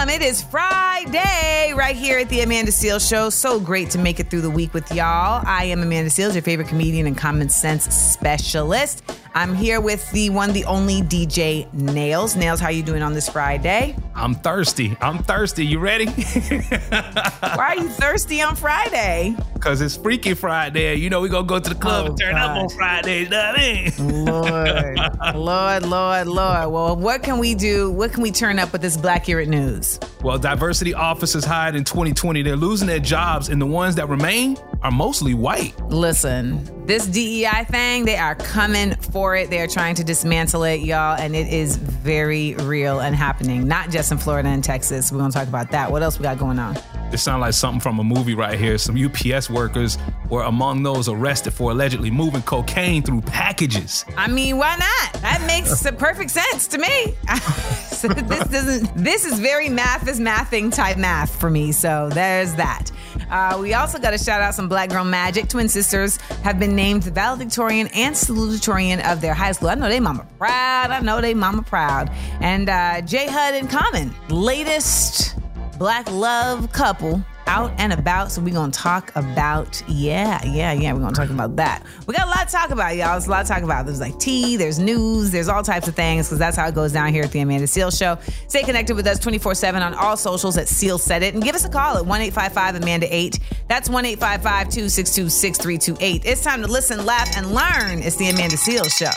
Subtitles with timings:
[0.00, 0.14] Welcome.
[0.14, 3.28] It is Friday right here at the Amanda Seales Show.
[3.28, 5.42] So great to make it through the week with y'all.
[5.44, 9.02] I am Amanda Seales, your favorite comedian and common sense specialist.
[9.32, 12.36] I'm here with the one, the only DJ Nailz.
[12.36, 13.94] Nailz, how you doing on this Friday?
[14.16, 14.96] I'm thirsty.
[15.00, 15.64] I'm thirsty.
[15.64, 16.06] You ready?
[16.10, 19.36] Why are you thirsty on Friday?
[19.60, 20.96] Cause it's Freaky Friday.
[20.96, 23.24] You know we gonna go to the club Oh, and turn up on Fridays.
[23.24, 24.24] You know what I mean?
[24.24, 26.72] Lord, Lord, Lord, Lord.
[26.72, 27.90] Well, what can we do?
[27.92, 30.00] What can we turn up with this Blackurate News?
[30.22, 34.56] Well, diversity officers hired in 2020, they're losing their jobs, and the ones that remain
[34.82, 35.78] are mostly white.
[35.88, 39.50] Listen, this DEI thing, they are coming for it.
[39.50, 43.90] They are trying to dismantle it, y'all, and it is very real and happening, not
[43.90, 45.12] just in Florida and Texas.
[45.12, 45.90] We're going to talk about that.
[45.92, 46.76] What else we got going on?
[47.10, 48.78] This sounds like something from a movie right here.
[48.78, 54.04] Some UPS workers were among those arrested for allegedly moving cocaine through packages.
[54.16, 55.20] I mean, why not?
[55.22, 57.16] That makes the perfect sense to me.
[58.00, 58.94] So this doesn't.
[58.96, 61.70] This is very math is mathing type math for me.
[61.70, 62.90] So there's that.
[63.30, 65.50] Uh, we also got to shout out some Black Girl Magic.
[65.50, 69.68] Twin sisters have been named valedictorian and salutatorian of their high school.
[69.68, 70.90] I know they mama proud.
[70.90, 72.10] I know they mama proud.
[72.40, 75.36] And uh, J Hud and Common, latest
[75.80, 78.30] black love couple out and about.
[78.30, 81.82] So we're gonna talk about, yeah, yeah, yeah, we're gonna talk about that.
[82.06, 83.12] We got a lot to talk about, y'all.
[83.12, 83.86] There's a lot to talk about.
[83.86, 86.92] There's like tea, there's news, there's all types of things, because that's how it goes
[86.92, 88.18] down here at the Amanda Seal Show.
[88.46, 91.64] Stay connected with us 24-7 on all socials at Seal Said It and give us
[91.64, 93.40] a call at 1-855 Amanda 8.
[93.66, 96.26] That's 1-855-262-6328.
[96.26, 98.02] It's time to listen, laugh, and learn.
[98.02, 99.12] It's the Amanda Seal Show.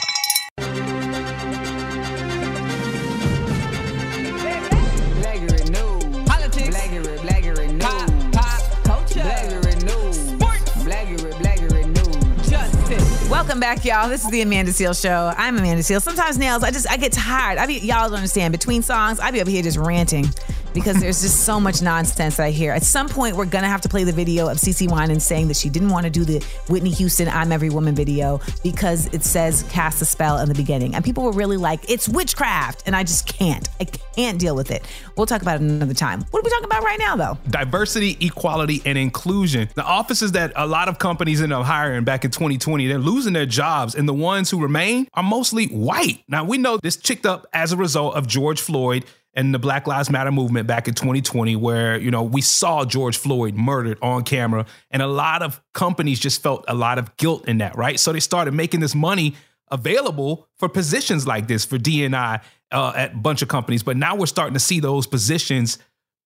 [13.53, 14.09] Welcome back, y'all.
[14.09, 15.31] This is the Amanda Seal Show.
[15.37, 16.01] I'm Amanda Seal.
[16.01, 17.59] Sometimes Nailz, I just I get tired.
[17.59, 18.51] I be y'all don't understand.
[18.51, 20.25] Between songs, I be up here just ranting
[20.73, 22.73] because there's just so much nonsense that I hear.
[22.73, 25.57] At some point, we're gonna have to play the video of CeCe Winans saying that
[25.57, 29.63] she didn't want to do the Whitney Houston "I'm Every Woman" video because it says
[29.69, 33.03] "cast a spell" in the beginning, and people were really like, "It's witchcraft," and I
[33.03, 33.67] just can't.
[33.79, 34.83] I can't deal with it.
[35.15, 36.21] We'll talk about it another time.
[36.31, 37.37] What are we talking about right now, though?
[37.49, 39.69] diversity, equality, and inclusion.
[39.75, 43.33] The offices that a lot of companies end up hiring back in 2020, they're losing
[43.33, 46.23] their jobs, and the ones who remain are mostly white.
[46.27, 49.87] Now, we know this chicked up as a result of George Floyd and the Black
[49.87, 54.23] Lives Matter movement back in 2020, where, you know, we saw George Floyd murdered on
[54.23, 57.99] camera, and a lot of companies just felt a lot of guilt in that, right?
[57.99, 59.35] So they started making this money
[59.71, 63.83] available for positions like this for DNI uh, at a bunch of companies.
[63.83, 65.79] But now we're starting to see those positions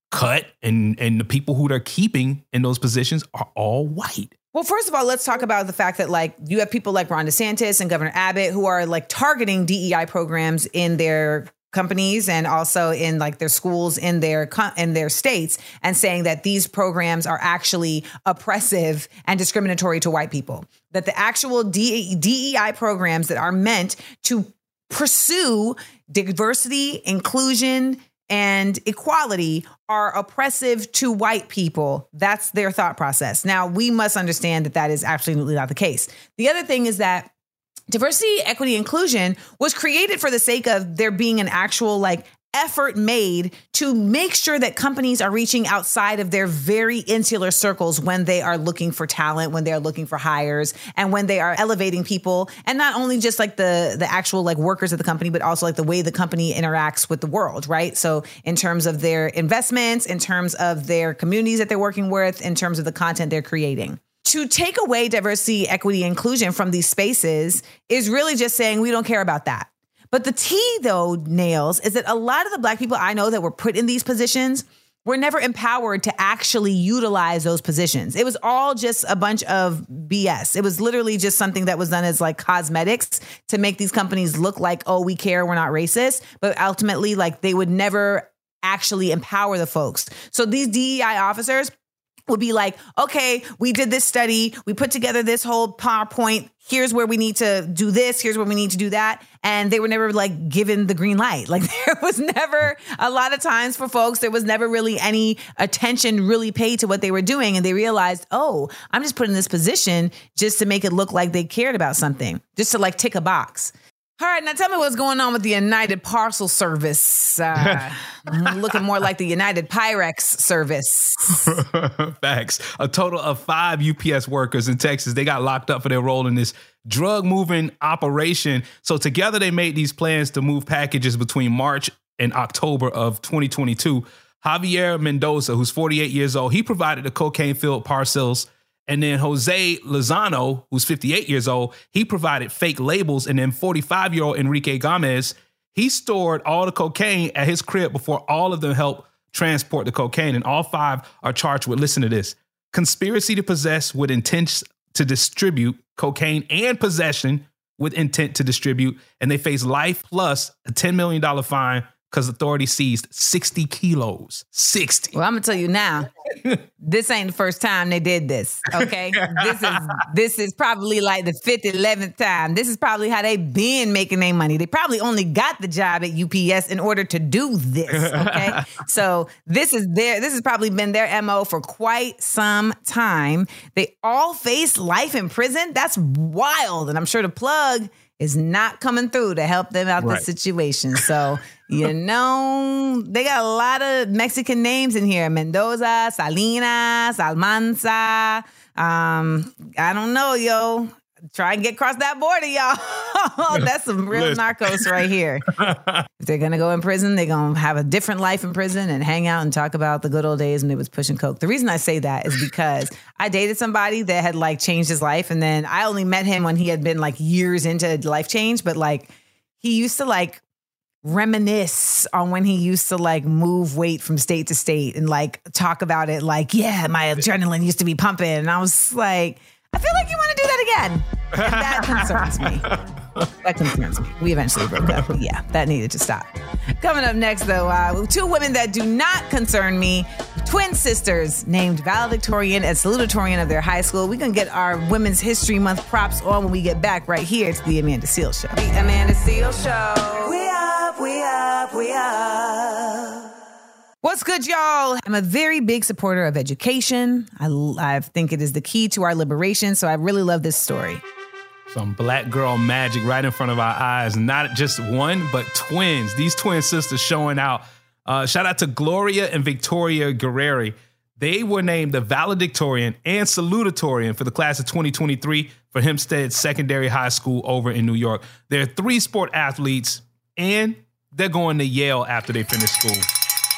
[0.09, 4.35] cut and and the people who they're keeping in those positions are all white.
[4.53, 7.09] Well, first of all, let's talk about the fact that like you have people like
[7.09, 12.48] Ron DeSantis and Governor Abbott who are like targeting DEI programs in their companies and
[12.48, 17.28] also in like their schools in their in their states and saying that these programs
[17.28, 20.66] are actually oppressive and discriminatory to white people.
[20.92, 24.52] That the actual DEI programs that are meant to
[24.90, 25.76] pursue
[26.12, 28.00] diversity, inclusion,
[28.30, 32.10] and equality are oppressive to white people.
[32.14, 33.46] That's their thought process.
[33.46, 36.08] Now, we must understand that that is absolutely not the case.
[36.38, 37.32] The other thing is that
[37.90, 42.96] diversity, equity, inclusion was created for the sake of there being an actual like effort
[42.96, 48.25] made to make sure that companies are reaching outside of their very insular circles when
[48.25, 52.04] they are looking for talent, when they're looking for hires, and when they are elevating
[52.04, 55.42] people, and not only just like the the actual like workers of the company, but
[55.42, 57.95] also like the way the company interacts with the world, right?
[57.95, 62.42] So in terms of their investments, in terms of their communities that they're working with,
[62.42, 64.00] in terms of the content they're creating
[64.31, 69.06] to take away diversity, equity, inclusion from these spaces is really just saying we don't
[69.06, 69.69] care about that.
[70.12, 73.29] But the T, though, Nailz, is that a lot of the Black people I know
[73.29, 74.63] that were put in these positions
[75.06, 78.15] were never empowered to actually utilize those positions.
[78.15, 80.57] It was all just a bunch of BS.
[80.57, 84.38] It was literally just something that was done as like cosmetics to make these companies
[84.38, 86.21] look like, oh, we care, we're not racist.
[86.41, 88.29] But ultimately, like they would never
[88.63, 90.09] actually empower the folks.
[90.31, 91.71] So these DEI officers,
[92.27, 96.50] would be like, okay, we did this study, we put together this whole PowerPoint.
[96.69, 99.24] Here's where we need to do this, here's where we need to do that.
[99.44, 101.47] And they were never like given the green light.
[101.57, 105.38] Like there was never a lot of times for folks, there was never really any
[105.57, 107.56] attention really paid to what they were doing.
[107.56, 111.13] And they realized, oh, I'm just put in this position just to make it look
[111.13, 113.74] like they cared about something, just to like tick a box.
[114.19, 117.40] All right, now tell me what's going on with the United Parcel Service.
[117.40, 117.94] Uh,
[118.56, 121.14] looking more like the United Pyrex Service.
[122.22, 122.60] Facts.
[122.80, 126.25] A total of five UPS workers in Texas, they got locked up for their role
[126.25, 126.56] in this
[126.88, 128.64] drug moving operation.
[128.81, 134.04] So together they made these plans to move packages between March and October of 2022.
[134.44, 138.48] Javier Mendoza, who's 48 years old, he provided the cocaine filled parcels.
[138.88, 143.28] And then Jose Lozano, who's 58 years old, he provided fake labels.
[143.28, 145.36] And then 45 year old Enrique Gomez,
[145.74, 149.92] he stored all the cocaine at his crib before all of them helped transport the
[149.92, 150.36] cocaine.
[150.36, 152.36] And all five are charged with, listen to this,
[152.74, 154.63] conspiracy to possess with intent
[154.94, 157.45] to distribute cocaine and possession
[157.78, 158.98] with intent to distribute.
[159.22, 164.45] And they face life plus a $10 million fine because authorities seized 60 kilos.
[164.51, 165.12] 60.
[165.18, 166.09] Well, I'm gonna tell you now,
[166.80, 168.62] this ain't the first time they did this.
[168.74, 169.12] Okay,
[169.44, 169.75] this is
[170.13, 172.56] this is probably like the fifth, eleventh time.
[172.56, 174.57] This is probably how they've been making their money.
[174.57, 178.13] They probably only got the job at UPS in order to do this.
[178.13, 178.51] Okay,
[178.88, 183.48] so this is their this has probably been their mo for quite some time.
[183.75, 185.74] They all face life in prison.
[185.74, 187.89] That's wild, and I'm sure the plug
[188.19, 190.18] is not coming through to help them out Right.
[190.18, 190.95] the situation.
[190.95, 191.38] So,
[191.69, 198.44] you know, they got a lot of Mexican names in here Mendoza, Salinas, Almanza.
[198.75, 200.88] Um, I don't know, yo.
[201.34, 203.60] Try and get across that border, y'all.
[203.66, 205.40] That's some real narcos right here.
[205.60, 209.04] if they're gonna go in prison, they're gonna have a different life in prison and
[209.04, 211.40] hang out and talk about the good old days when they was pushing coke.
[211.40, 215.02] The reason I say that is because I dated somebody that had like changed his
[215.02, 218.28] life, and then I only met him when he had been like years into life
[218.28, 219.10] change, but like
[219.58, 220.42] he used to like
[221.07, 225.42] reminisce on when he used to like move weight from state to state and like
[225.54, 228.27] talk about it like yeah my adrenaline used to be pumping.
[228.27, 229.39] And i was like
[229.74, 232.62] i feel like you want to do that again and that concerns me.
[233.44, 234.07] That concerns me.
[234.21, 235.07] We eventually broke up.
[235.07, 236.25] But yeah that needed to stop.
[236.81, 240.06] Coming up next though uh, two women that do not concern me.
[240.45, 244.07] Twin sisters named valedictorian and salutatorian of their high school.
[244.07, 247.51] We can get our women's history month props on when we get back right here.
[247.51, 248.47] To the amanda seal show.
[248.50, 250.27] The amanda seal show.
[250.29, 253.26] We up we up we up
[254.07, 254.98] What's good, y'all?
[255.06, 257.27] I'm a very big supporter of education.
[257.42, 259.75] I, I think it is the key to our liberation.
[259.75, 261.01] So I really love this story.
[261.74, 264.15] Some black girl magic right in front of our eyes.
[264.15, 266.15] Not just one, but twins.
[266.15, 267.63] These twin sisters showing out.
[268.06, 270.74] Uh, shout out to Gloria and Victoria Guerreri.
[271.18, 276.88] They were named the valedictorian and salutatorian for the class of 2023 for Hempstead Secondary
[276.88, 278.21] High School over in New York.
[278.48, 280.01] They're three sport athletes
[280.38, 280.77] and
[281.12, 283.17] they're going to Yale after they finish school.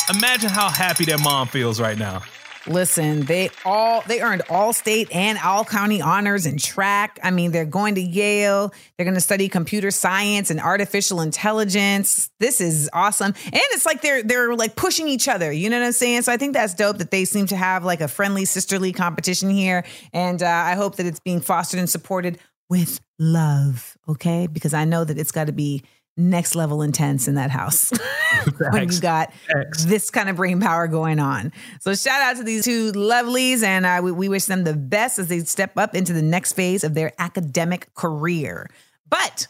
[0.10, 2.24] Imagine how happy their mom feels right now.
[2.68, 7.20] Listen, they all they earned all state and all county honors in track.
[7.24, 8.74] I mean, they're going to Yale.
[8.98, 12.30] They're going to study computer science and artificial intelligence.
[12.40, 13.34] This is awesome.
[13.46, 15.52] And it's like they're they're like pushing each other.
[15.52, 16.24] You know what I'm saying?
[16.24, 19.50] So I think that's dope that they seem to have like a friendly sisterly competition
[19.50, 19.86] here.
[20.12, 23.98] And uh, I hope that it's being fostered and supported with love.
[24.07, 25.83] Okay, because I know that it's got to be
[26.19, 27.92] next level intense in that house
[28.71, 29.85] when you got Facts.
[29.85, 31.52] this kind of brain power going on.
[31.80, 35.18] So shout out to these two lovelies, and uh, we, we wish them the best
[35.19, 38.69] as they step up into the next phase of their academic career.
[39.09, 39.47] But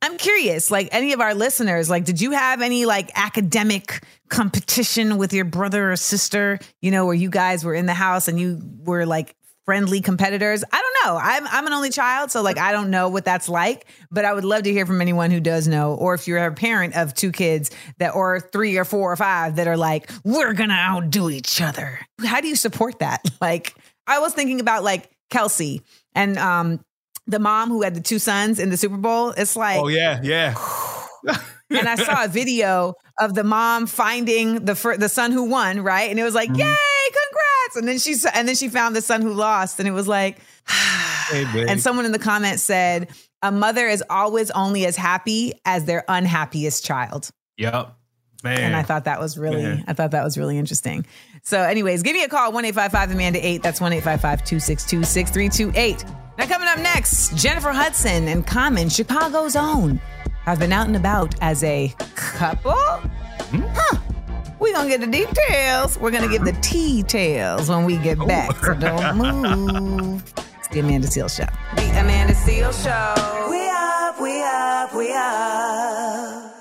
[0.00, 5.18] I'm curious, like any of our listeners, like, did you have any like academic competition
[5.18, 6.58] with your brother or sister?
[6.80, 10.64] You know, where you guys were in the house and you were like friendly competitors.
[10.72, 11.18] I don't know.
[11.20, 13.86] I'm I'm an only child, so like I don't know what that's like.
[14.10, 16.52] But I would love to hear from anyone who does know, or if you're a
[16.52, 20.52] parent of two kids that, or three or four or five that are like, we're
[20.52, 22.00] gonna outdo each other.
[22.24, 23.20] How do you support that?
[23.40, 23.74] Like,
[24.06, 25.80] I was thinking about like Kelce
[26.14, 26.80] and um
[27.26, 29.30] the mom who had the two sons in the Super Bowl.
[29.30, 30.54] It's like, Oh, yeah, yeah.
[31.70, 35.80] and I saw a video of the mom finding the fir- the son who won,
[35.80, 36.08] right?
[36.10, 36.60] And it was like, Mm-hmm.
[36.60, 36.66] "Yay,
[37.06, 40.06] congrats!" And then she and then she found the son who lost, and it was
[40.06, 43.08] like, Hey, and someone in the comments said,
[43.42, 47.94] "A mother is always only as happy as their unhappiest child." Yep.
[48.42, 48.58] Man.
[48.58, 49.84] And I thought that was really, Man.
[49.86, 51.06] I thought that was really interesting.
[51.44, 53.62] So, anyways, give me a call, 1 855 Amanda 8.
[53.62, 56.04] That's 1 855 262 6328.
[56.38, 60.00] Now, coming up next, Jennifer Hudson and Common, Chicago's own,
[60.44, 62.72] have been out and about as a couple.
[62.74, 63.98] Huh.
[64.58, 65.98] We're going to get the details.
[65.98, 68.56] We're going to give the tea tales when we get back.
[68.56, 70.22] So don't move.
[70.72, 71.44] It's the Amanda Seal Show.
[71.76, 73.48] The Amanda Seal Show.
[73.50, 76.54] We up, we up, we up.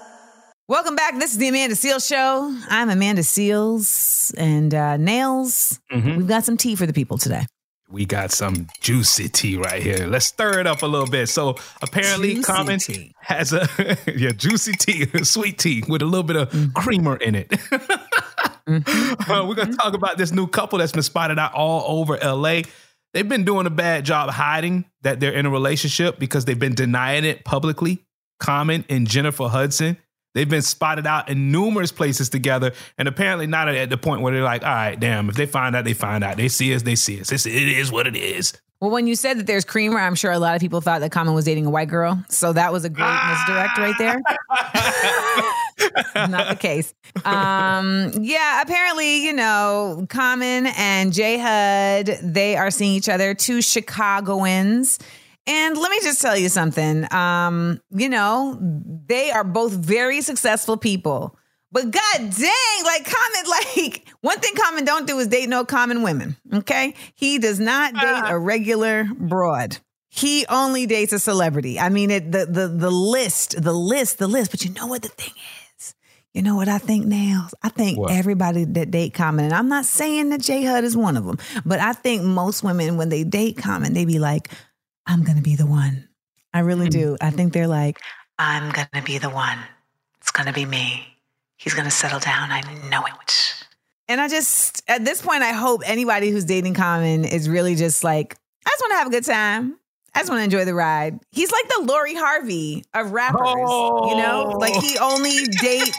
[0.67, 1.17] Welcome back.
[1.17, 2.53] This is the Amanda Seal Show.
[2.69, 5.79] I'm Amanda Seales and uh, Nailz.
[5.93, 7.45] We've got some tea for the people today.
[7.89, 10.05] We got some juicy tea right here.
[10.07, 11.27] Let's stir it up a little bit.
[11.29, 13.13] So apparently, Juicy Common tea.
[13.21, 13.67] has a
[14.13, 16.71] yeah juicy tea, sweet tea with a little bit of Mm-hmm.
[16.73, 17.53] creamer in it.
[18.67, 22.61] Uh, we're gonna talk about this new couple that's been spotted out all over LA.
[23.13, 26.75] They've been doing a bad job hiding that they're in a relationship because they've been
[26.75, 28.05] denying it publicly.
[28.39, 29.97] Common and Jennifer Hudson.
[30.33, 34.33] They've been spotted out in numerous places together, and apparently not at the point where
[34.33, 35.29] they're like, "All right, damn.
[35.29, 36.37] If they find out, they find out.
[36.37, 37.33] They see us, they see us.
[37.33, 40.31] It's, it is what it is." Well, when you said that there's creamer, I'm sure
[40.31, 42.23] a lot of people thought that Common was dating a white girl.
[42.29, 44.21] So that was a great misdirect right there.
[46.15, 46.93] Not the case.
[47.25, 53.61] Um, yeah, apparently, you know, Common and J Hud, they are seeing each other, two
[53.61, 54.99] Chicagoans.
[55.47, 57.11] And let me just tell you something.
[57.13, 61.37] Um, you know, they are both very successful people.
[61.71, 66.03] But god dang, like Common, like one thing Common don't do is date no common
[66.03, 66.35] women.
[66.53, 66.95] Okay.
[67.15, 69.77] He does not date a regular broad.
[70.09, 71.79] He only dates a celebrity.
[71.79, 74.51] I mean, it the the the list, the list, the list.
[74.51, 75.60] But you know what the thing is?
[76.33, 77.49] You know what I think now?
[77.61, 78.11] I think What?
[78.11, 81.37] everybody that date Common, and I'm not saying that J Hud is one of them,
[81.65, 84.49] but I think most women when they date Common, they be like,
[85.05, 86.07] I'm gonna be the one.
[86.53, 86.91] I really mm.
[86.91, 87.17] do.
[87.19, 87.99] I think they're like,
[88.39, 89.59] I'm gonna be the one.
[90.21, 91.05] It's gonna be me.
[91.57, 92.49] He's gonna settle down.
[92.51, 93.65] I know it.
[94.07, 98.03] And I just, at this point, I hope anybody who's dating Common is really just
[98.03, 98.35] like,
[98.65, 99.77] I just want to have a good time.
[100.13, 101.19] I just want to enjoy the ride.
[101.31, 104.57] He's like the Lori Harvey of rappers, you know?
[104.59, 105.15] Like he oh.
[105.15, 105.97] only dates,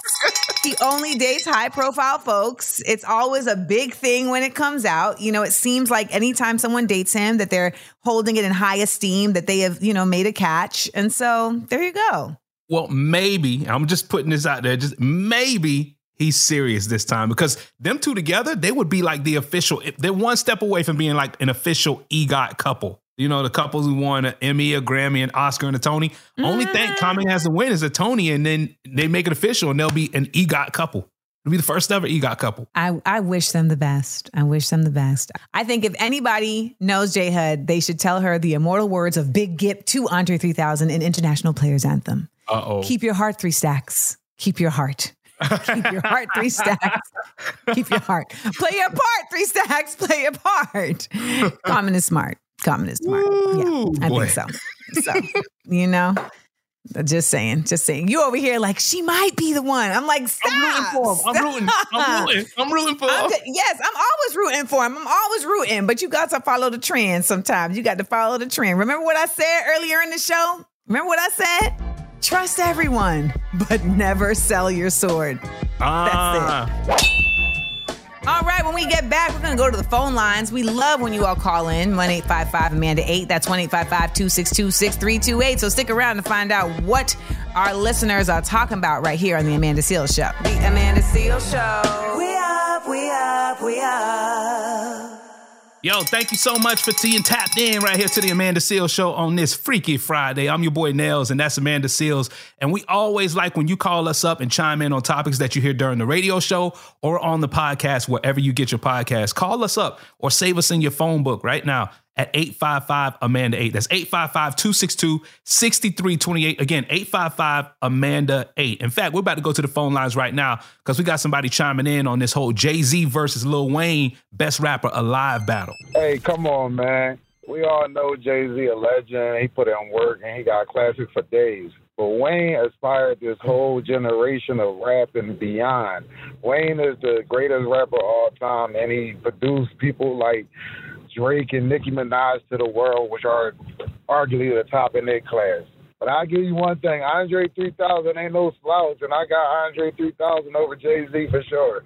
[0.63, 2.83] he only dates high profile folks.
[2.85, 5.21] It's always a big thing when it comes out.
[5.23, 8.77] You know, it seems like anytime someone dates him that they're holding it in high
[8.77, 10.91] esteem, that they have, you know, made a catch.
[10.93, 12.37] And so there you go.
[12.69, 14.77] Well, maybe I'm just putting this out there.
[14.77, 19.37] Just maybe he's serious this time because them two together, they would be like the
[19.37, 19.83] official.
[19.99, 23.01] They're one step away from being like an official EGOT couple.
[23.23, 26.11] You know, the couples who won an Emmy, a Grammy, an Oscar, and a Tony.
[26.39, 29.71] Only thing Common has to win is a Tony, and then they make it official,
[29.71, 31.09] and they'll be an EGOT couple.
[31.45, 32.69] It'll be the first ever EGOT couple.
[32.75, 34.29] I, I wish them the best.
[34.35, 35.31] I wish them the best.
[35.55, 39.33] I think if anybody knows J Hud, they should tell her the immortal words of
[39.33, 42.29] Big Gipp to Andre 3000 in International Players Anthem.
[42.49, 42.83] Uh oh.
[42.83, 44.17] Keep your heart three stacks.
[44.39, 45.13] Keep your heart.
[45.65, 47.11] Keep your heart three stacks.
[47.73, 48.31] Keep your heart.
[48.31, 49.97] Play your part, three stacks.
[49.97, 51.09] Play your part.
[51.65, 52.39] Common is smart.
[52.63, 53.25] Common is smart.
[53.27, 54.27] Ooh, yeah, I boy.
[54.27, 54.53] think
[54.95, 55.03] so.
[55.03, 55.15] So,
[55.65, 56.15] you know,
[57.05, 58.09] just saying, just saying.
[58.09, 59.91] You over here like she might be the one.
[59.91, 60.53] I'm like, stop.
[60.53, 61.35] I'm rooting for him.
[61.35, 61.69] I'm rooting.
[61.93, 62.47] I'm rooting.
[62.59, 63.41] I'm rooting for I'm him.
[63.47, 64.97] yes, I'm always rooting for him.
[64.99, 67.77] I'm always rooting, but you got to follow the trend sometimes.
[67.77, 68.79] You got to follow the trend.
[68.79, 70.67] Remember what I said earlier in the show?
[70.87, 71.75] Remember what I said?
[72.21, 73.33] Trust everyone,
[73.69, 75.41] but never sell your sword.
[75.81, 76.69] Ah.
[78.25, 80.53] All right, when we get back, we're going to go to the phone lines.
[80.53, 83.27] We love when you all call in 1 855 Amanda 8.
[83.27, 85.59] That's 1 855 262 6328.
[85.59, 87.17] So stick around to find out what
[87.57, 90.31] our listeners are talking about right here on The Amanda Seales Show.
[90.45, 92.17] The Amanda Seales Show.
[92.17, 95.22] We up, we up, we up.
[95.85, 98.95] Yo, thank you so much for being tapped in right here to the Amanda Seales
[98.95, 100.49] show on this Freaky Friday.
[100.49, 102.31] I'm your boy Nailz, and that's Amanda Seales.
[102.59, 105.57] And we always like when you call us up and chime in on topics that
[105.57, 109.35] you hear during the radio show or on the podcast, wherever you get your podcast.
[109.35, 113.61] Call us up or save us in your phone book right now at 855 Amanda
[113.61, 113.73] 8.
[113.73, 116.61] That's 855 262 6328.
[116.61, 118.81] Again, 855 Amanda 8.
[118.81, 121.21] In fact, we're about to go to the phone lines right now because we got
[121.21, 125.75] somebody chiming in on this whole Jay Z versus Lil Wayne Best Rapper Alive battle.
[125.95, 127.19] Hey, come on, man.
[127.49, 129.39] We all know Jay Z a legend.
[129.41, 131.71] He put in work and he got classics for days.
[131.97, 136.07] But Wayne inspired this whole generation of rap and beyond.
[136.43, 140.47] Wayne is the greatest rapper of all time, and he produced people like
[141.15, 143.53] Drake and Nicki Minaj to the world, which are
[144.09, 145.63] arguably the top in their class.
[146.01, 149.93] But I'll give you one thing Andre 3000 ain't no slouch, and I got Andre
[149.93, 151.85] 3000 over Jay Z for sure.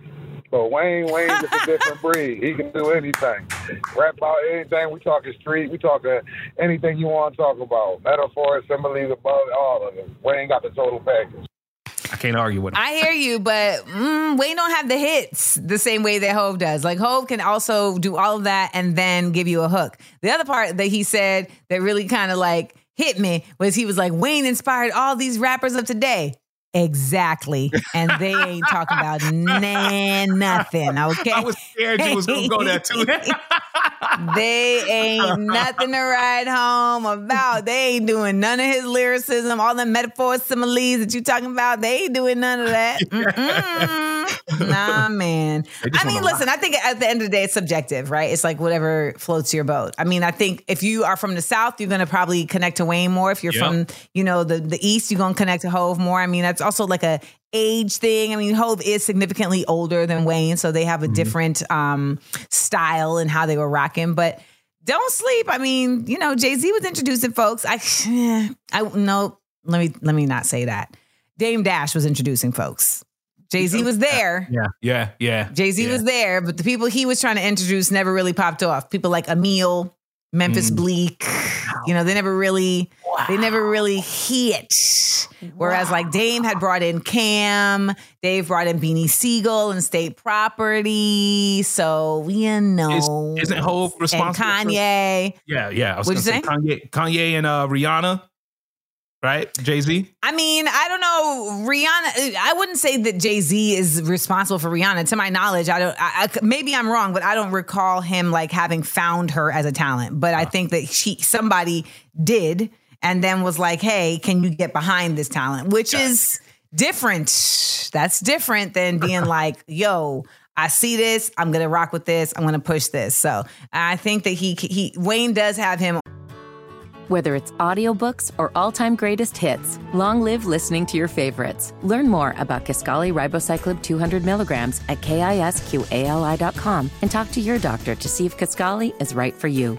[0.51, 2.43] But Wayne, Wayne's just a different breed.
[2.43, 3.47] He can do anything.
[3.97, 4.91] Rap about anything.
[4.91, 5.71] We talking street.
[5.71, 6.21] We talking
[6.59, 8.03] anything you want to talk about.
[8.05, 10.09] Metaphors, similes, above all of it.
[10.23, 11.47] Wayne got the total package.
[12.13, 12.81] I can't argue with him.
[12.81, 16.59] I hear you, but mm, Wayne don't have the hits the same way that Hove
[16.59, 16.85] does.
[16.85, 19.97] Like Hove can also do all of that and then give you a hook.
[20.23, 23.87] The other part that he said that really kind of like hit me was he
[23.87, 26.35] was like Wayne inspired all these rappers of today.
[26.77, 27.73] Exactly.
[27.95, 30.99] And they ain't talking about nan nothing.
[30.99, 31.31] Okay.
[31.33, 33.05] I was scared you was gonna go there too.
[34.35, 37.65] they ain't nothing to write home about.
[37.65, 41.81] They ain't doing none of his lyricism, all the metaphors, similes that you talking about.
[41.81, 43.01] They ain't doing none of that.
[43.11, 44.69] Mm-mm.
[44.69, 45.65] nah, man.
[45.95, 48.31] I mean, listen, I think at the end of the day, it's subjective, right?
[48.31, 49.95] It's like whatever floats your boat.
[49.99, 52.79] I mean, I think if you are from the South, you're going to probably connect
[52.79, 53.31] to Wayne more.
[53.33, 53.65] If you're Yep.
[53.65, 56.21] from, you know, the, the East, you're going to connect to Hove more.
[56.21, 57.21] I mean, that's also like a
[57.55, 58.33] age thing.
[58.33, 62.19] I mean, Hove is significantly older than Wayne, so they have a different um,
[62.51, 64.13] style and how they were rocking.
[64.15, 64.41] But
[64.85, 65.47] don't sleep.
[65.49, 67.65] I mean, you know, Jay Z was introducing folks.
[67.67, 67.79] I,
[68.73, 70.95] I no, let me let me not say that.
[71.39, 73.03] Dame Dash was introducing folks.
[73.51, 74.49] Jay Z was there.
[74.51, 75.49] yeah, yeah, yeah.
[75.53, 75.93] Jay Z yeah.
[75.93, 78.91] was there, but the people he was trying to introduce never really popped off.
[78.91, 79.93] People like Amil,
[80.33, 80.77] Memphis Mm.
[80.77, 81.25] Bleek,
[81.87, 82.91] you know, they never really,
[83.29, 84.73] they never really hit.
[85.55, 87.93] Whereas like Dame had brought in Cam,
[88.23, 91.63] Dave brought in Beanie Sigel and State Property.
[91.63, 95.35] So you know, isn't Hov and responsible for- Kanye.
[95.47, 95.95] Yeah, yeah.
[95.95, 98.23] I was What'd you say Kanye, Kanye and uh, Rihanna,
[99.23, 99.53] right?
[99.59, 100.11] Jay Z.
[100.23, 101.69] I mean, I don't know.
[101.71, 105.09] Rihanna, I wouldn't say that Jay Z is responsible for Rihanna.
[105.11, 108.31] To my knowledge, I don't, I, I- maybe I'm wrong, but I don't recall him
[108.31, 110.19] like having found her as a talent.
[110.19, 111.85] But I think that she, somebody
[112.23, 112.71] did
[113.03, 115.69] and then was like, hey, can you get behind this talent?
[115.69, 116.41] Which is
[116.75, 117.29] different.
[117.93, 120.25] That's different than being like, yo,
[120.57, 121.31] I see this.
[121.37, 122.33] I'm going to rock with this.
[122.37, 123.15] I'm going to push this.
[123.15, 126.01] So I think that he, he, Wayne does have him
[127.09, 131.73] Whether it's audiobooks or all-time greatest hits, long live listening to your favorites.
[131.83, 138.09] Learn more about Kisqali Ribociclib 200 milligrams at kisqali.com and talk to your doctor to
[138.09, 139.79] see if Kisqali is right for you.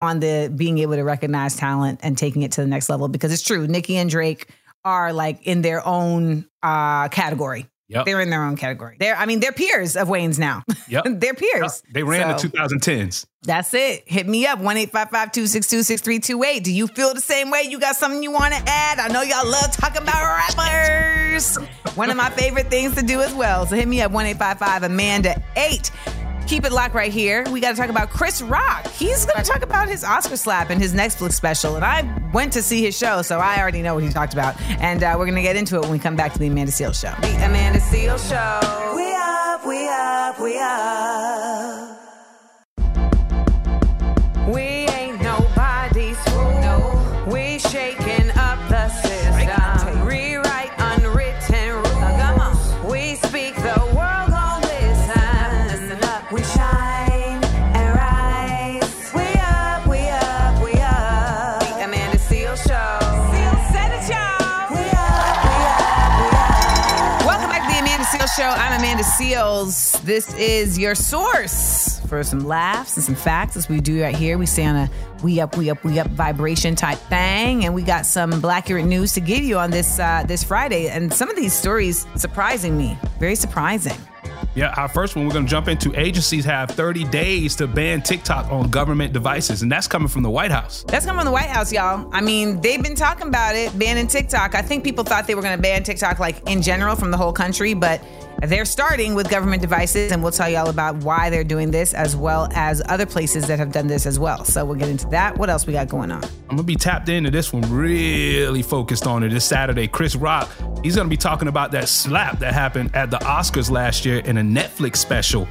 [0.00, 3.32] On the being able to recognize talent and taking it to the next level because
[3.32, 3.66] it's true.
[3.66, 4.48] Nicki and Drake
[4.84, 7.66] are like in their own uh category.
[7.90, 8.04] Yep.
[8.04, 8.96] They're in their own category.
[9.00, 10.62] They're I mean they're peers of Wayne's now.
[10.88, 11.04] Yep.
[11.18, 11.82] they're peers.
[11.92, 13.26] They ran So, the 2010s.
[13.42, 14.04] That's it.
[14.06, 16.62] Hit me up 1-855-262-6328.
[16.62, 17.62] Do you feel the same way?
[17.68, 18.98] You got something you want to add?
[18.98, 20.22] I know y'all love talking about
[20.56, 21.56] rappers.
[21.94, 23.66] One of my favorite things to do as well.
[23.66, 25.90] So hit me up 1-855 Amanda 8.
[26.48, 27.44] Keep it locked right here.
[27.50, 28.86] We got to talk about Chris Rock.
[28.86, 31.76] He's going to talk about his Oscar slap and his Netflix special.
[31.76, 34.58] And I went to see his show, so I already know what he talked about.
[34.80, 36.72] And uh, we're going to get into it when we come back to the Amanda
[36.72, 37.12] Seales Show.
[37.20, 38.60] The Amanda Seales Show.
[38.96, 41.98] We up, we up, we up.
[44.54, 44.77] We
[68.98, 70.02] Amanda Seales.
[70.02, 74.38] This is your source for some laughs and some facts, as we do right here.
[74.38, 74.90] We stay on a
[75.22, 79.12] we up, we up, we up vibration type thing, and we got some Blackurate news
[79.12, 80.88] to give you on this uh, this Friday.
[80.88, 83.96] And some of these stories surprising me, very surprising.
[84.56, 85.96] Yeah, our first one we're going to jump into.
[85.98, 90.30] Agencies have 30 days to ban TikTok on government devices, and that's coming from the
[90.30, 90.84] White House.
[90.88, 92.08] That's coming from the White House, y'all.
[92.12, 94.56] I mean, they've been talking about it, banning TikTok.
[94.56, 97.16] I think people thought they were going to ban TikTok like in general from the
[97.16, 98.02] whole country, but
[98.42, 101.94] they're starting with government devices, and we'll tell you all about why they're doing this,
[101.94, 104.44] as well as other places that have done this as well.
[104.44, 105.36] So we'll get into that.
[105.36, 106.22] What else we got going on?
[106.24, 109.88] I'm gonna be tapped into this one, really focused on it this Saturday.
[109.88, 110.48] Chris Rock,
[110.82, 114.38] he's gonna be talking about that slap that happened at the Oscars last year in
[114.38, 115.48] a Netflix special.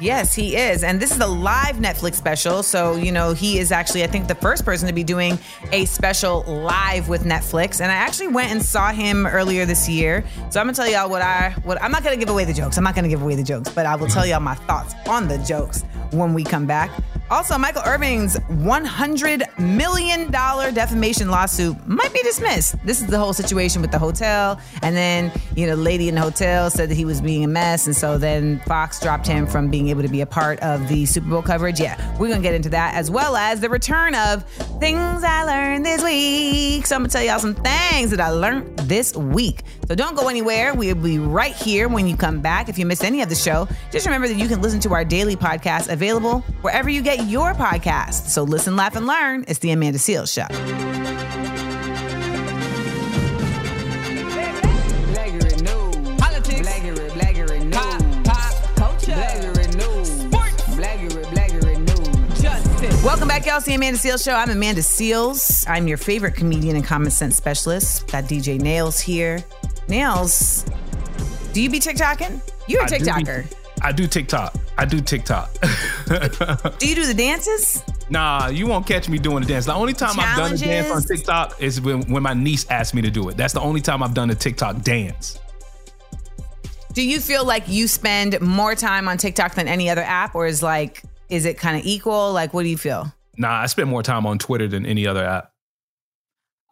[0.00, 0.82] Yes, he is.
[0.82, 2.62] And this is a live Netflix special.
[2.62, 5.38] So, you know, he is actually, I think, the first person to be doing
[5.72, 7.80] a special live with Netflix.
[7.80, 10.24] And I actually went and saw him earlier this year.
[10.50, 12.78] So I'm gonna tell y'all what I what I'm not gonna give away the jokes.
[12.78, 14.30] I'm not gonna give away the jokes, but I will tell mm-hmm.
[14.30, 15.82] y'all my thoughts on the jokes
[16.12, 16.90] when we come back.
[17.30, 22.74] Also, Michael Irvin's $100 million defamation lawsuit might be dismissed.
[22.84, 24.60] This is the whole situation with the hotel.
[24.82, 27.48] And then, you know, the lady in the hotel said that he was being a
[27.48, 27.86] mess.
[27.86, 31.06] And so then Fox dropped him from being able to be a part of the
[31.06, 31.78] Super Bowl coverage.
[31.78, 34.44] Yeah, we're going to get into that as well as the return of
[34.80, 36.84] things I learned this week.
[36.84, 39.62] So I'm going to tell y'all some things that I learned this week.
[39.90, 40.72] So don't go anywhere.
[40.72, 42.68] We'll be right here when you come back.
[42.68, 45.04] If you missed any of the show, just remember that you can listen to our
[45.04, 48.28] daily podcast available wherever you get your podcast.
[48.28, 49.44] So listen, laugh, and learn.
[49.48, 50.46] It's the Amanda Seales Show.
[55.10, 56.20] Blaggery news.
[56.20, 56.68] Politics.
[56.68, 57.74] Blaggery, blaggery news.
[57.74, 58.76] Pop, pop.
[58.76, 59.10] Culture.
[59.10, 60.08] Blaggery news.
[60.08, 60.62] Sports.
[60.76, 62.40] Blaggery, blaggery news.
[62.40, 63.04] Justice.
[63.04, 63.60] Welcome back, y'all.
[63.60, 64.34] The Amanda Seales Show.
[64.34, 65.64] I'm Amanda Seals.
[65.66, 68.06] I'm your favorite comedian and common sense specialist.
[68.06, 69.44] Got DJ Nailz here.
[69.90, 70.64] Nailz,
[71.52, 72.40] do you be TikToking?
[72.68, 73.54] You're a I do be- TikToker.
[73.82, 74.54] I do TikTok.
[74.78, 75.52] I do TikTok.
[76.78, 77.82] Do you do the dances?
[78.08, 79.66] nah, you won't catch me doing the dance.
[79.66, 82.94] The only time I've done a dance on TikTok is when, when my niece asked
[82.94, 83.36] me to do it.
[83.36, 85.38] That's the only time I've done a TikTok dance.
[86.92, 90.46] Do you feel like you spend more time on TikTok than any other app, or
[90.46, 92.32] is like, is it kind of equal?
[92.32, 93.12] Like, what do you feel?
[93.36, 95.52] Nah, I spend more time on Twitter than any other app.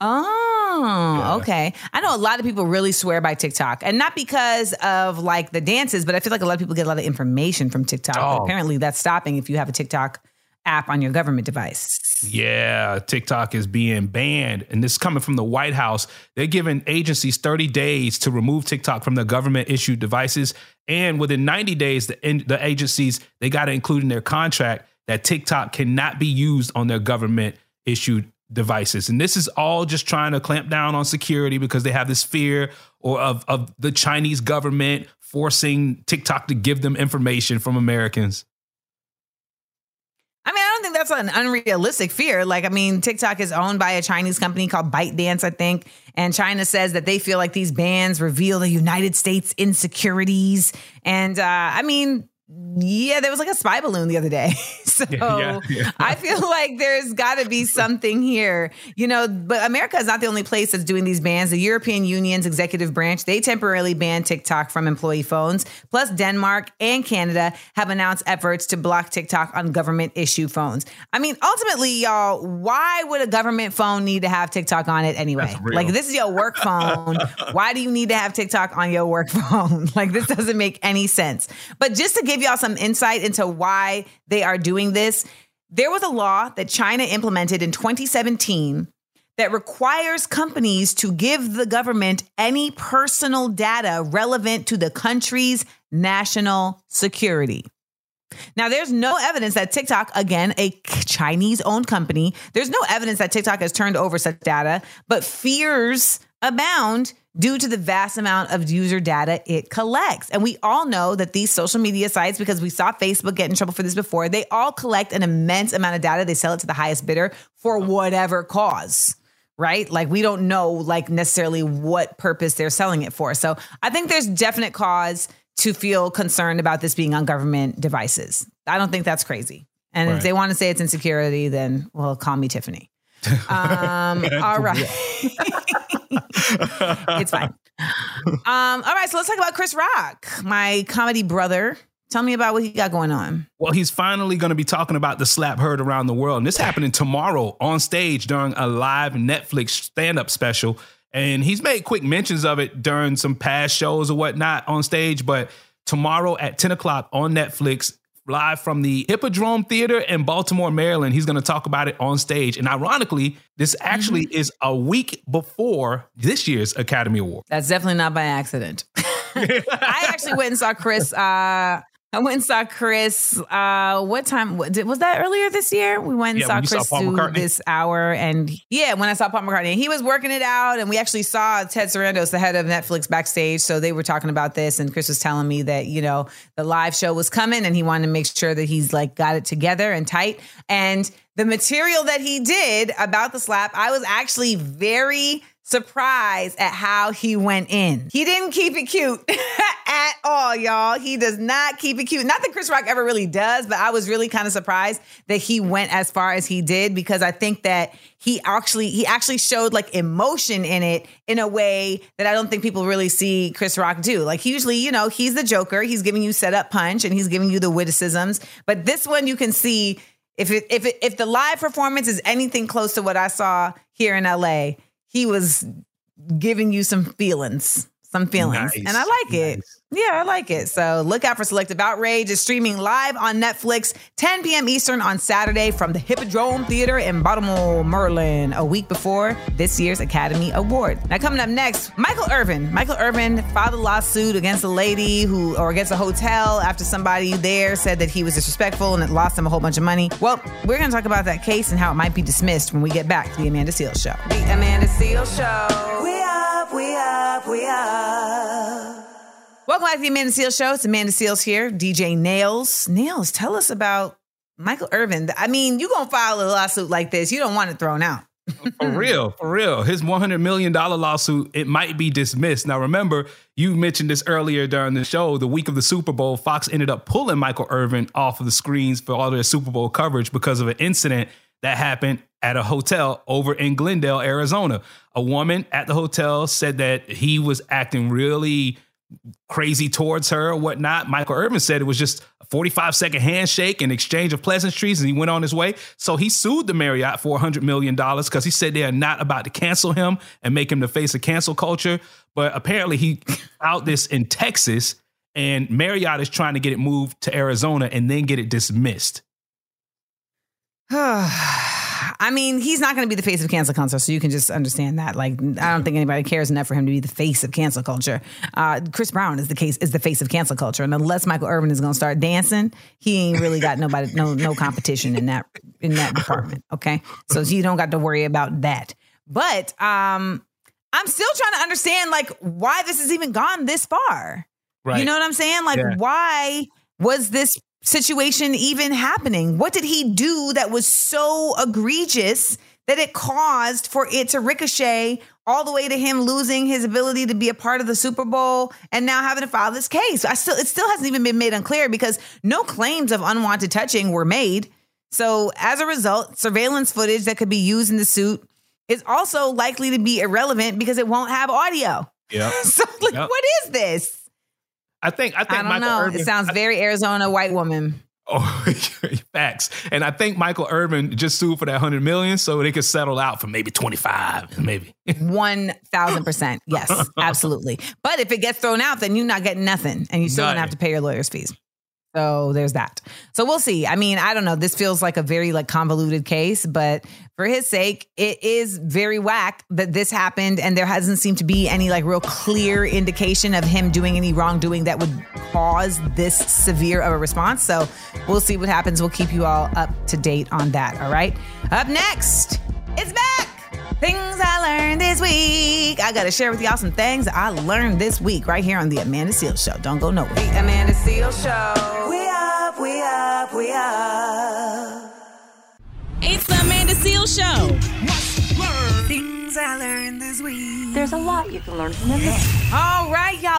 [0.01, 0.48] Oh,
[0.79, 1.35] Oh, yeah.
[1.37, 1.73] okay.
[1.93, 5.51] I know a lot of people really swear by TikTok, and not because of like
[5.51, 7.71] the dances, but I feel like a lot of people get a lot of information
[7.71, 8.17] from TikTok.
[8.19, 8.45] Oh.
[8.45, 10.25] apparently, that's stopping if you have a TikTok
[10.69, 11.99] app on your government device.
[12.23, 14.67] Yeah, TikTok is being banned.
[14.71, 16.07] And this is coming from the White House.
[16.37, 20.55] They're giving agencies 30 days to remove TikTok from their government issued devices.
[20.87, 25.25] And within 90 days, the, the agencies, they got to include in their contract that
[25.25, 29.09] TikTok cannot be used on their government issued devices.
[29.09, 32.25] And this is all just trying to clamp down on security because they have this
[32.25, 38.45] fear or of, of the Chinese government forcing TikTok to give them information from Americans.
[40.45, 42.47] I mean, I don't think that's an unrealistic fear.
[42.47, 45.87] Like, I mean, TikTok is owned by a Chinese company called ByteDance, I think.
[46.15, 50.73] And China says that they feel like these bans reveal the United States insecurities.
[51.03, 54.53] And uh, I mean, yeah, there was like a spy balloon the other day.
[54.85, 55.91] so Yeah, yeah.
[55.99, 59.29] I feel like there's got to be something here, you know.
[59.29, 61.51] But America is not the only place that's doing these bans.
[61.51, 65.67] The European Union's executive branch they temporarily banned TikTok from employee phones.
[65.91, 70.87] Plus, Denmark and Canada have announced efforts to block TikTok on government issue phones.
[71.13, 75.19] I mean, ultimately, y'all, why would a government phone need to have TikTok on it
[75.19, 75.55] anyway?
[75.65, 77.19] Like, this is your work phone.
[77.53, 79.89] why do you need to have TikTok on your work phone?
[79.95, 81.49] like, this doesn't make any sense.
[81.79, 85.25] But just to give y'all some insight into why they are doing this,
[85.71, 88.89] there was a law that China implemented in 2017
[89.37, 96.83] that requires companies to give the government any personal data relevant to the country's national
[96.89, 97.65] security.
[98.57, 100.71] Now, there's no evidence that TikTok, again, a
[101.07, 106.21] Chinese owned company, there's no evidence that TikTok has turned over such data, but fears
[106.43, 110.31] abound due to the vast amount of user data it collects.
[110.31, 113.57] And we all know that these social media sites, because we saw Facebook get in
[113.57, 116.25] trouble for this before, they all collect an immense amount of data.
[116.25, 117.91] They sell it to the highest bidder for uh-huh.
[117.91, 119.17] whatever cause
[119.59, 119.91] right?
[119.91, 123.35] Like we don't know like necessarily what purpose they're selling it for.
[123.35, 125.29] So I think there's definite cause
[125.59, 128.47] to feel concerned about this being on government devices.
[128.67, 129.67] I don't think that's crazy.
[129.93, 132.91] And if they want to say it's insecurity, then well, call me Tiffany.
[133.49, 134.79] Um, all right.
[137.19, 137.53] it's fine.
[137.81, 141.77] Um, all right, so let's talk about Chris Rock, my comedy brother.
[142.11, 143.49] Tell me about what he got going on.
[143.59, 146.39] Well, he's finally going to be talking about the slap heard around the world.
[146.39, 150.79] And this happening tomorrow on stage during a live Netflix stand up special.
[151.13, 155.25] And he's made quick mentions of it during some past shows or whatnot on stage.
[155.25, 155.51] But
[155.87, 161.25] tomorrow at 10 o'clock on Netflix, live from the Hippodrome Theater in Baltimore, Maryland, he's
[161.25, 162.57] going to talk about it on stage.
[162.57, 167.45] And ironically, this actually is a week before this year's Academy Award.
[167.49, 168.85] That's definitely not by accident.
[169.35, 171.13] I actually went and saw Chris.
[171.13, 173.39] Uh, I went and saw Chris.
[173.51, 175.23] Uh, what time was that?
[175.23, 178.95] Earlier this year, we went and Yeah, saw saw Chris do this hour, and yeah,
[178.95, 181.89] when I saw Paul McCartney, he was working it out, and we actually saw Ted
[181.89, 183.61] Sarandos, the head of Netflix, backstage.
[183.61, 186.65] So they were talking about this, and Chris was telling me that you know the
[186.65, 189.45] live show was coming, and he wanted to make sure that he's like got it
[189.45, 194.57] together and tight, and the material that he did about the slap, I was actually
[194.57, 198.09] very surprised at how he went in.
[198.11, 199.23] He didn't keep it cute
[199.87, 200.99] at all, y'all.
[200.99, 202.25] He does not keep it cute.
[202.25, 205.37] Not that Chris Rock ever really does, but I was really kind of surprised that
[205.37, 209.37] he went as far as he did because I think that he actually he actually
[209.37, 213.53] showed like emotion in it in a way that I don't think people really see
[213.55, 214.23] Chris Rock do.
[214.23, 215.83] Like usually, you know, he's the Joker.
[215.83, 219.27] He's giving you set up punch and he's giving you the witticisms, but this one
[219.27, 220.01] you can see
[220.39, 223.73] if it, if it, if the live performance is anything close to what I saw
[223.93, 224.75] here in LA,
[225.09, 225.65] he was
[226.39, 228.85] giving you some feelings, some feelings, Nice.
[228.87, 229.65] and I like it.
[229.91, 230.01] Nice.
[230.01, 230.69] Yeah, I like it.
[230.69, 232.31] So look out for Selective Outrage.
[232.31, 234.69] It's streaming live on Netflix, 10 p.m.
[234.69, 240.01] Eastern on Saturday from the Hippodrome Theater in Baltimore, Maryland, a week before this year's
[240.01, 240.99] Academy Award.
[241.09, 242.73] Now, coming up next, Michael Irvin.
[242.73, 247.35] Michael Irvin filed a lawsuit against a lady who, or against a hotel after somebody
[247.35, 250.11] there said that he was disrespectful and it lost him a whole bunch of money.
[250.21, 252.83] Well, we're going to talk about that case and how it might be dismissed when
[252.83, 254.15] we get back to the Amanda Seales Show.
[254.29, 256.01] The Amanda Seal Show.
[256.03, 259.08] We up, we up, we up.
[259.69, 260.73] Welcome back to the Amanda Seales Show.
[260.73, 261.71] It's Amanda Seales here.
[261.71, 262.89] DJ Nailz.
[262.89, 264.17] Nailz, tell us about
[264.57, 265.29] Michael Irvin.
[265.37, 268.23] I mean, you gonna file a lawsuit like this, you don't want it thrown out.
[268.81, 269.83] For real, for real.
[269.83, 272.67] His $100 million lawsuit, it might be dismissed.
[272.67, 273.27] Now, remember,
[273.57, 275.37] you mentioned this earlier during the show.
[275.37, 278.53] The week of the Super Bowl, Fox ended up pulling Michael Irvin off of the
[278.53, 281.29] screens for all their Super Bowl coverage because of an incident
[281.61, 284.81] that happened at a hotel over in Glendale, Arizona.
[285.15, 288.79] A woman at the hotel said that he was acting really
[289.49, 291.09] crazy towards her or whatnot.
[291.09, 295.09] Michael Irvin said it was just a 45 second handshake and exchange of pleasantries, and
[295.09, 295.75] he went on his way.
[295.97, 299.45] So he sued the Marriott for $100 million because he said they are not about
[299.45, 302.01] to cancel him and make him the face of cancel culture.
[302.35, 303.21] But apparently he
[303.63, 304.97] out this in Texas,
[305.35, 309.23] and Marriott is trying to get it moved to Arizona and then get it dismissed.
[312.21, 314.31] I mean, he's not going to be the face of cancel culture, so you can
[314.31, 315.17] just understand that.
[315.17, 317.83] Like, I don't think anybody cares enough for him to be the face of cancel
[317.83, 318.21] culture.
[318.55, 321.49] Uh, Chris Brown is the case is the face of cancel culture, and unless Michael
[321.49, 325.27] Irvin is going to start dancing, he ain't really got nobody, no, no competition in
[325.27, 325.47] that
[325.81, 326.65] in that department.
[326.73, 328.95] Okay, so you don't got to worry about that.
[329.27, 330.45] But um,
[330.93, 334.47] I'm still trying to understand like why this has even gone this far.
[334.85, 335.01] Right.
[335.01, 335.65] You know what I'm saying?
[335.65, 335.97] Like, Yeah.
[335.97, 336.67] why
[336.99, 337.59] was this
[337.89, 339.59] situation even happening?
[339.59, 345.21] What did he do that was so egregious that it caused for it to ricochet
[345.47, 348.25] all the way to him losing his ability to be a part of the Super
[348.25, 350.25] Bowl and now having to file this case?
[350.25, 354.11] I still, it still hasn't even been made unclear because no claims of unwanted touching
[354.11, 354.71] were made.
[355.11, 358.47] So as a result, surveillance footage that could be used in the suit
[358.89, 362.11] is also likely to be irrelevant because it won't have audio.
[362.31, 362.51] Yeah.
[362.65, 363.29] So, like, Yep.
[363.31, 364.18] what is this?
[365.03, 366.01] I think I think I don't Michael know.
[366.01, 368.03] Irvin, it sounds very Arizona white woman.
[368.31, 368.65] Oh,
[369.33, 369.71] facts.
[369.91, 373.19] And I think Michael Irvin just sued for that hundred million, so they could settle
[373.19, 374.95] out for maybe twenty five, maybe.
[375.19, 376.63] One thousand percent.
[376.67, 377.79] Yes, absolutely.
[378.03, 380.61] But if it gets thrown out, then you're not getting nothing, and you still gonna
[380.61, 381.53] have to pay your lawyer's fees.
[382.19, 383.01] So there's that.
[383.33, 383.87] So we'll see.
[383.87, 384.57] I mean, I don't know.
[384.57, 387.05] This feels like a very like convoluted case, but
[387.37, 391.45] for his sake, it is very whack that this happened, and there hasn't seemed to
[391.45, 395.13] be any like real clear indication of him doing any wrongdoing that would
[395.53, 397.63] cause this severe of a response.
[397.63, 397.87] So
[398.27, 399.01] we'll see what happens.
[399.01, 401.01] We'll keep you all up to date on that.
[401.01, 401.37] All right.
[401.71, 402.59] Up next,
[402.97, 403.48] it's back.
[404.01, 406.01] Things I learned this week.
[406.01, 408.89] I got to share with y'all some things I learned this week right here on
[408.89, 409.77] the Amanda Seales Show.
[409.83, 410.35] Don't go nowhere.
[410.35, 412.07] The Amanda Seal Show.
[412.09, 415.15] We up, we up, we up.
[416.23, 417.77] It's the Amanda Seal Show.
[419.09, 420.95] Things I learned this week.
[420.95, 422.41] There's a lot you can learn from them.
[422.73, 423.59] All right, y'all.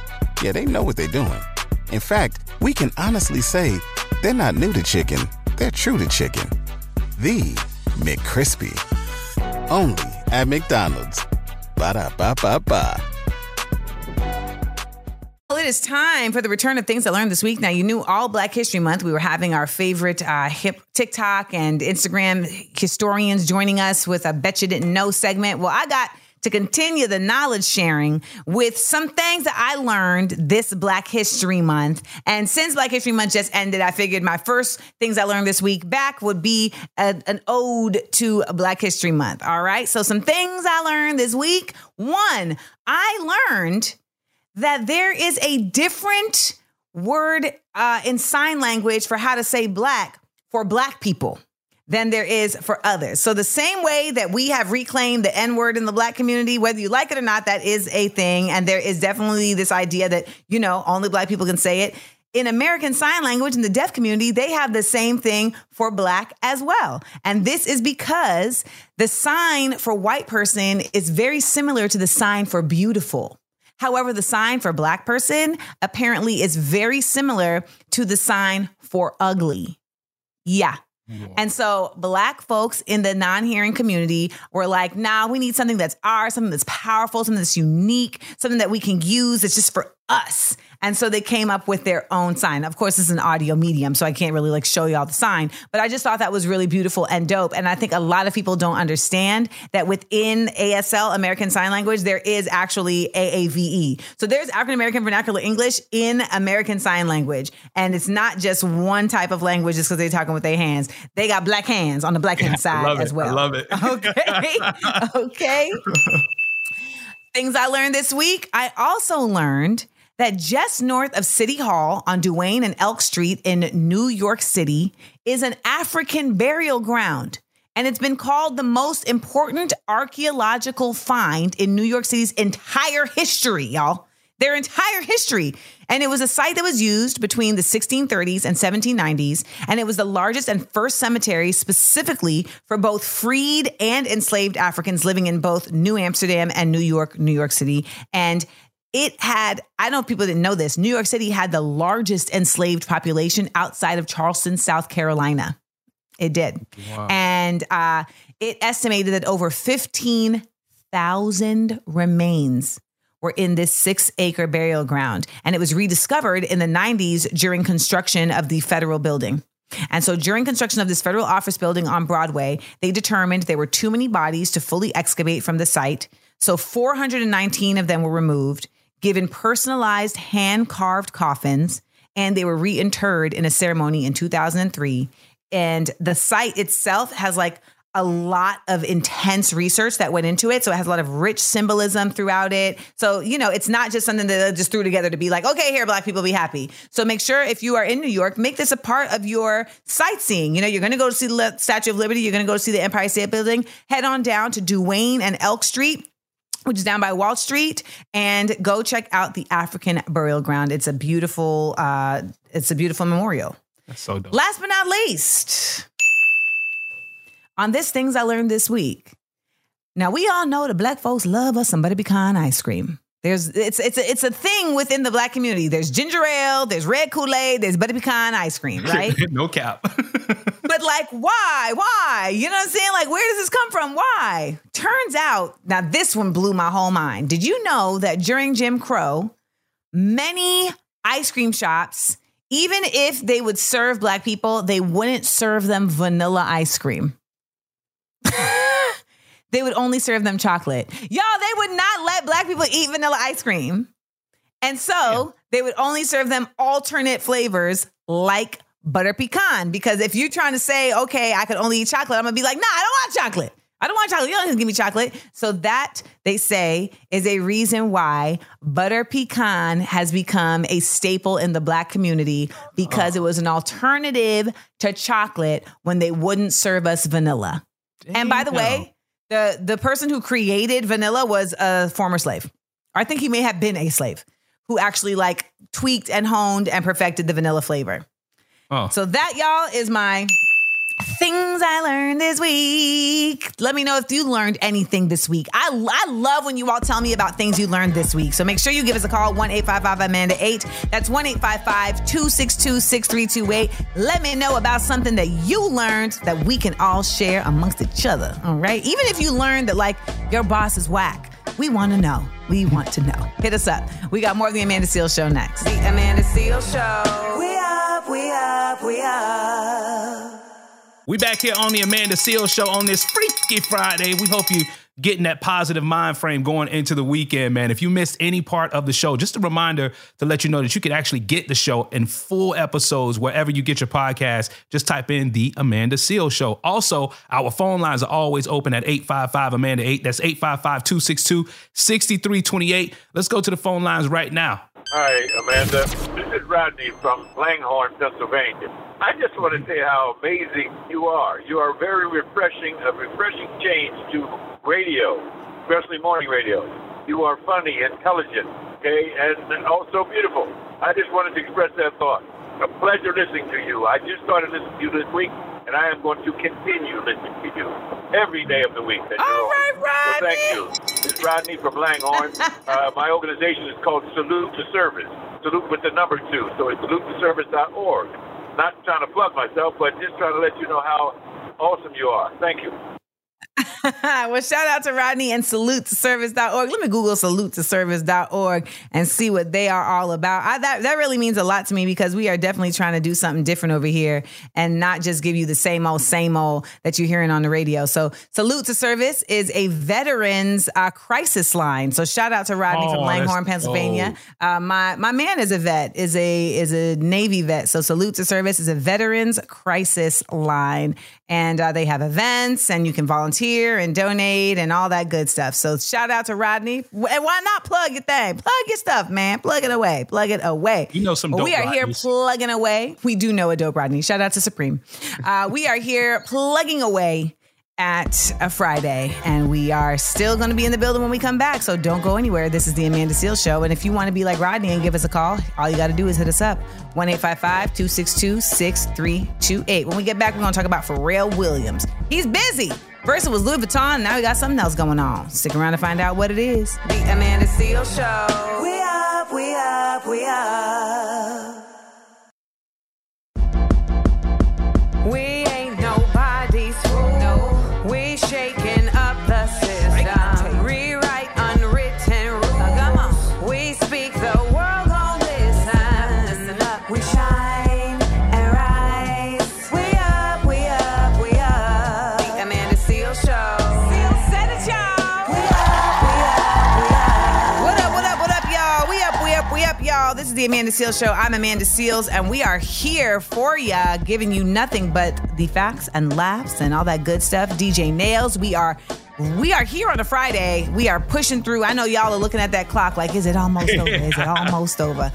[0.41, 1.39] Yeah, they know what they're doing.
[1.91, 3.77] In fact, we can honestly say
[4.23, 5.19] they're not new to chicken,
[5.57, 6.49] they're true to chicken.
[7.19, 7.53] The
[7.99, 8.71] McCrispy.
[9.69, 11.23] Only at McDonald's.
[11.75, 13.01] Ba da ba ba ba.
[15.49, 17.59] Well, it is time for the return of things I learned this week.
[17.59, 21.53] Now, you knew all Black History Month, we were having our favorite uh, hip TikTok
[21.53, 22.47] and Instagram
[22.79, 25.59] historians joining us with a Bet You Didn't Know segment.
[25.59, 26.09] Well, I got
[26.41, 32.03] to continue the knowledge sharing with some things that I learned this Black History Month.
[32.25, 35.61] And since Black History Month just ended, I figured my first things I learned this
[35.61, 39.43] week back would be a- an ode to Black History Month.
[39.43, 39.87] All right.
[39.87, 41.75] So, some things I learned this week.
[41.95, 43.95] One, I learned
[44.55, 46.57] that there is a different
[46.93, 51.39] word uh, in sign language for how to say black for black people
[51.87, 53.19] than there is for others.
[53.19, 56.57] So the same way that we have reclaimed the N word in the black community,
[56.57, 58.49] whether you like it or not, that is a thing.
[58.49, 61.95] And there is definitely this idea that, you know, only black people can say it.
[62.33, 66.33] in American Sign Language in the deaf community, they have the same thing for black
[66.41, 67.03] as well.
[67.25, 68.63] And this is because
[68.97, 73.37] the sign for white person is very similar to the sign for beautiful.
[73.77, 79.79] However, the sign for black person apparently is very similar to the sign for ugly.
[80.45, 80.77] Yeah.
[81.37, 85.95] And so black folks in the non-hearing community were like, nah, we need something that's
[86.03, 89.43] ours, something that's powerful, something that's unique, something that we can use.
[89.43, 90.57] It's just for us.
[90.81, 92.65] And so they came up with their own sign.
[92.65, 95.13] Of course, it's an audio medium, so I can't really like show you all the
[95.13, 97.55] sign, but I just thought that was really beautiful and dope.
[97.55, 102.01] And I think a lot of people don't understand that within ASL, American Sign Language,
[102.01, 104.01] there is actually AAVE.
[104.17, 107.51] So there's African American Vernacular English in American Sign Language.
[107.75, 110.89] And it's not just one type of language just because they're talking with their hands.
[111.15, 113.13] They got black hands on the black hand side as it.
[113.13, 113.35] I well.
[113.35, 113.67] love it.
[113.91, 114.51] Okay.
[115.15, 115.71] okay.
[117.33, 118.49] Things I learned this week.
[118.53, 119.85] I also learned
[120.21, 124.93] that just north of City Hall on Duane and Elk Street in New York City
[125.25, 127.39] is an African burial ground.
[127.75, 133.65] And it's been called the most important archaeological find in New York City's entire history,
[133.65, 134.05] y'all.
[134.37, 135.55] Their entire history.
[135.89, 139.43] And it was a site that was used between the 1630s and 1790s.
[139.67, 145.03] And it was the largest and first cemetery specifically for both freed and enslaved Africans
[145.03, 147.85] living in both New Amsterdam and New York, New York City.
[148.13, 148.45] And
[148.93, 152.33] it had, I don't know people didn't know this, New York City had the largest
[152.33, 155.57] enslaved population outside of Charleston, South Carolina.
[156.19, 156.65] It did.
[157.09, 158.03] And uh,
[158.39, 162.79] it estimated that over 15,000 remains
[163.21, 165.27] were in this six acre burial ground.
[165.43, 169.43] And it was rediscovered in the 90s during construction of the federal building.
[169.89, 173.65] And so during construction of this federal office building on Broadway, they determined there were
[173.65, 176.09] too many bodies to fully excavate from the site.
[176.39, 178.67] So 419 of them were removed,
[179.01, 181.81] given personalized hand carved coffins,
[182.15, 185.09] and they were reinterred in a ceremony in 2003.
[185.51, 187.61] And the site itself has like
[187.93, 190.63] a lot of intense research that went into it.
[190.63, 192.79] So it has a lot of rich symbolism throughout it.
[192.95, 195.45] So, you know, it's not just something that they just threw together to be like,
[195.45, 196.71] okay, here, black people be happy.
[196.89, 199.67] So make sure if you are in New York, make this a part of your
[199.85, 200.55] sightseeing.
[200.55, 202.51] You know, you're going to go to see the Statue of Liberty, you're going to
[202.51, 206.07] go see the Empire State Building, head on down to Duane and Elk Street
[206.63, 210.71] which is down by Wall Street, and go check out the African Burial Ground.
[210.71, 212.21] It's a beautiful, uh,
[212.51, 213.55] it's a beautiful memorial.
[213.87, 214.33] That's so dope.
[214.33, 215.87] Last but not least,
[217.57, 219.11] on this things I learned this week.
[219.95, 222.99] Now we all know the black folks love us some butter pecan ice cream.
[223.23, 225.67] There's it's it's a, it's a thing within the black community.
[225.67, 229.13] There's ginger ale, there's red Kool Aid, there's butter pecan ice cream, right?
[229.29, 229.81] no cap.
[230.63, 231.73] but like, why?
[231.75, 232.31] Why?
[232.33, 232.91] You know what I'm saying?
[232.93, 233.93] Like, where does this come from?
[233.93, 234.59] Why?
[234.73, 237.29] Turns out, now this one blew my whole mind.
[237.29, 239.35] Did you know that during Jim Crow,
[239.93, 240.71] many
[241.03, 242.17] ice cream shops,
[242.49, 247.17] even if they would serve black people, they wouldn't serve them vanilla ice cream.
[249.51, 250.89] they would only serve them chocolate.
[251.09, 253.87] Y'all, they would not let black people eat vanilla ice cream.
[254.61, 259.71] And so they would only serve them alternate flavors like butter pecan.
[259.71, 262.43] Because if you're trying to say, okay, I could only eat chocolate, I'm gonna be
[262.43, 263.53] like, nah, I don't want chocolate.
[263.83, 264.29] I don't want chocolate.
[264.29, 265.13] You don't have to give me chocolate.
[265.33, 271.53] So that they say is a reason why butter pecan has become a staple in
[271.53, 274.49] the black community because it was an alternative
[274.81, 277.63] to chocolate when they wouldn't serve us vanilla.
[278.13, 278.93] And by the way,
[279.31, 282.51] the the person who created vanilla was a former slave.
[282.93, 284.23] I think he may have been a slave
[284.67, 288.05] who actually like tweaked and honed and perfected the vanilla flavor.
[288.69, 288.89] Oh.
[288.89, 290.27] So that y'all is my
[291.03, 293.51] things I learned this week.
[293.59, 295.47] Let me know if you learned anything this week.
[295.53, 298.33] I, I love when you all tell me about things you learned this week.
[298.33, 300.65] So make sure you give us a call 1 855 Amanda 8.
[300.91, 303.71] That's 1 855 262 6328.
[303.95, 308.05] Let me know about something that you learned that we can all share amongst each
[308.05, 308.39] other.
[308.43, 308.83] All right.
[308.85, 309.97] Even if you learned that, like,
[310.31, 312.25] your boss is whack, we want to know.
[312.49, 313.27] We want to know.
[313.39, 313.87] Hit us up.
[314.11, 315.63] We got more of the Amanda Seal Show next.
[315.63, 317.37] The Amanda Seal Show.
[317.39, 320.40] We up, we up, we up.
[321.11, 324.13] We back here on the Amanda Seal Show on this Freaky Friday.
[324.13, 324.63] We hope you
[325.01, 327.69] getting that positive mind frame going into the weekend, man.
[327.69, 330.61] If you missed any part of the show, just a reminder to let you know
[330.61, 334.51] that you can actually get the show in full episodes wherever you get your podcast.
[334.69, 336.61] Just type in the Amanda Seal Show.
[336.63, 340.05] Also, our phone lines are always open at 855 Amanda 8.
[340.05, 342.95] That's 855 262 6328.
[343.13, 344.61] Let's go to the phone lines right now.
[344.91, 345.87] Hi, Amanda.
[346.19, 348.67] This is Rodney from Langhorne, Pennsylvania.
[348.99, 351.39] I just want to say how amazing you are.
[351.47, 354.27] You are very refreshing, a refreshing change to
[354.67, 355.15] radio,
[355.63, 356.67] especially morning radio.
[357.07, 358.43] You are funny, intelligent,
[358.83, 360.51] okay, and, also beautiful.
[360.83, 362.27] I just wanted to express that thought.
[362.59, 363.87] A pleasure listening to you.
[363.87, 367.31] I just started listening to you this week, and I am going to continue listening
[367.47, 367.67] to you
[368.11, 368.99] every day of the week.
[369.07, 370.35] All right, Rodney.
[370.51, 371.00] So thank you.
[371.23, 372.33] Rodney from Langhorne.
[372.67, 375.09] uh, my organization is called Salute to Service.
[375.43, 376.49] Salute with the number two.
[376.57, 378.07] So it's salutetoservice.org.
[378.57, 381.15] Not trying to plug myself, but just trying to let you know how
[381.59, 382.31] awesome you are.
[382.39, 383.00] Thank you.
[384.03, 386.69] well, shout out to Rodney and salute to service.org.
[386.69, 390.43] Let me Google salute to service.org and see what they are all about.
[390.43, 392.99] I, that, that really means a lot to me because we are definitely trying to
[392.99, 394.23] do something different over here
[394.55, 397.49] and not just give you the same old, same old that you're hearing on the
[397.49, 397.85] radio.
[397.85, 401.91] So, salute to service is a veterans uh, crisis line.
[401.91, 404.15] So, shout out to Rodney Oh, from Langhorne, Pennsylvania.
[404.39, 407.69] Uh, my my man is a vet, is a is a Navy vet.
[407.69, 410.95] So, salute to service is a veterans crisis line,
[411.31, 415.29] and uh, they have events, and you can volunteer and donate and all that good
[415.29, 415.55] stuff.
[415.55, 418.35] So, shout out to Rodney, and why not plug your thing?
[418.35, 419.39] Plug your stuff, man.
[419.39, 420.05] Plug it away.
[420.09, 420.89] Plug it away.
[420.91, 422.97] You know some we are here plugging away.
[423.03, 424.01] We do know a dope Rodney.
[424.01, 424.81] Shout out to Supreme.
[425.23, 427.37] Uh, we are here plugging away
[427.81, 431.17] at a Friday, and we are still going to be in the building when we
[431.17, 431.63] come back.
[431.63, 432.47] So don't go anywhere.
[432.47, 433.63] This is the Amanda Seales Show.
[433.63, 435.77] And if you want to be like Rodney and give us a call, all you
[435.77, 436.59] got to do is hit us up
[436.95, 439.87] 1 855 262 6328.
[439.87, 441.87] When we get back, we're going to talk about Pharrell Williams.
[442.07, 442.71] He's busy.
[443.03, 445.27] First it was Louis Vuitton, now we got something else going on.
[445.31, 446.77] Stick around to find out what it is.
[446.87, 448.61] The Amanda Seales Show.
[448.61, 451.71] We up, we up, we up.
[455.11, 455.30] We
[479.83, 480.13] y'all.
[480.13, 481.11] This is the Amanda Seales Show.
[481.11, 485.89] I'm Amanda Seales, and we are here for ya, giving you nothing but the facts
[485.93, 487.49] and laughs and all that good stuff.
[487.51, 488.77] DJ Nailz, we are.
[489.21, 490.67] We are here on a Friday.
[490.69, 491.63] We are pushing through.
[491.63, 493.89] I know y'all are looking at that clock like, is it almost over?
[493.89, 495.11] Is it almost over?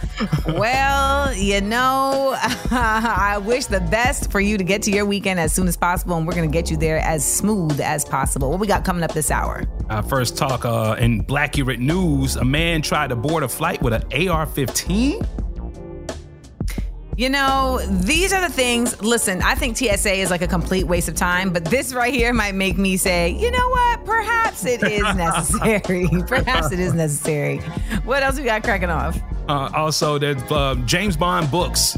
[0.46, 2.36] Well, you know,
[2.70, 6.16] I wish the best for you to get to your weekend as soon as possible,
[6.16, 8.50] and we're going to get you there as smooth as possible.
[8.50, 9.64] What we got coming up this hour?
[9.90, 13.92] Our first talk uh, in Blackurate News: a man tried to board a flight with
[13.92, 15.45] an AR-15.
[17.16, 19.00] You know, these are the things.
[19.00, 22.34] Listen, I think TSA is like a complete waste of time, but this right here
[22.34, 24.04] might make me say, you know what?
[24.04, 26.08] Perhaps it is necessary.
[26.26, 27.58] Perhaps it is necessary.
[28.04, 29.18] What else we got cracking off?
[29.48, 31.96] Uh, also, there's uh, James Bond books.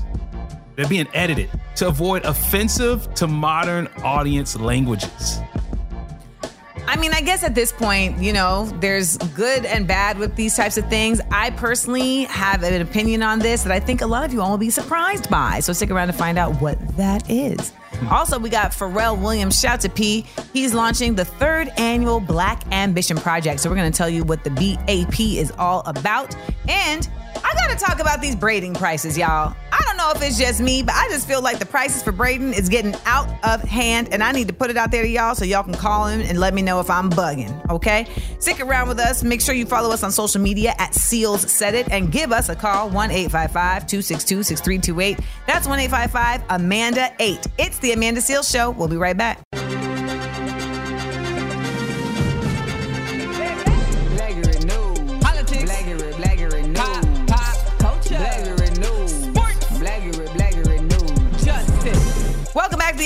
[0.77, 5.41] They're being edited to avoid offensive to modern audience languages.
[6.89, 10.57] I mean, I guess at this point, you know, there's good and bad with these
[10.57, 11.21] types of things.
[11.31, 14.53] I personally have an opinion on this that I think a lot of you all
[14.53, 15.61] will be surprised by.
[15.61, 17.75] So stick around to find out what that is.
[17.93, 18.09] Hmm.
[18.09, 19.61] Also, we got Pharrell Williams.
[19.61, 20.25] Shout to P.
[20.55, 23.61] He's launching the third annual Black Ambition Project.
[23.61, 26.35] So we're going to tell you what the BAP is all about.
[26.71, 27.07] And
[27.37, 29.55] I got to talk about these braiding prices, y'all.
[29.73, 32.13] I don't know if it's just me, but I just feel like the prices for
[32.13, 35.09] braiding is getting out of hand, and I need to put it out there to
[35.09, 37.69] y'all so y'all can call in and let me know if I'm bugging.
[37.71, 38.07] Okay,
[38.39, 39.23] stick around with us.
[39.23, 42.49] Make sure you follow us on social media at Seales Said It and give us
[42.49, 47.47] a call one 262 6328 That's one 855 Amanda Eight.
[47.59, 48.71] It's the Amanda Seales Show.
[48.71, 49.41] We'll be right back.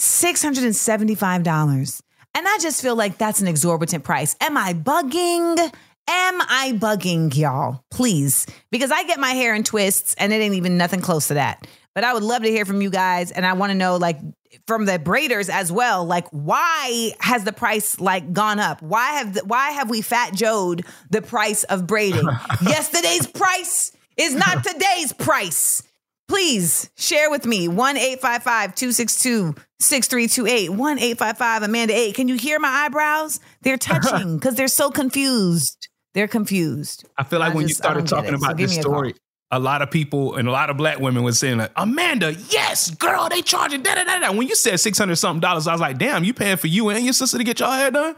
[0.00, 2.02] $675.
[2.34, 4.34] And I just feel like that's an exorbitant price.
[4.40, 5.72] Am I bugging?
[6.08, 7.84] Am I bugging y'all?
[7.90, 8.46] Please.
[8.70, 11.66] Because I get my hair in twists and it ain't even nothing close to that.
[11.94, 14.18] But I would love to hear from you guys and I want to know like
[14.66, 18.82] from the braiders as well, like why has the price like gone up?
[18.82, 22.28] Why have the, why have we fat joed the price of braiding?
[22.62, 25.82] Yesterday's price is not today's price.
[26.28, 30.70] Please share with me 1 855 262 6328.
[30.70, 32.14] 1 855 Amanda 8.
[32.14, 33.40] Can you hear my eyebrows?
[33.62, 35.88] They're touching because they're so confused.
[36.14, 37.04] They're confused.
[37.16, 38.38] I feel like I when just- you started talking it.
[38.40, 39.14] So about this me a story,
[39.50, 42.90] a lot of people and a lot of black women were saying like, Amanda, yes,
[42.90, 44.32] girl, they charging da da da da.
[44.32, 46.88] When you said six hundred something dollars, I was like, damn, you paying for you
[46.90, 48.16] and your sister to get your hair done?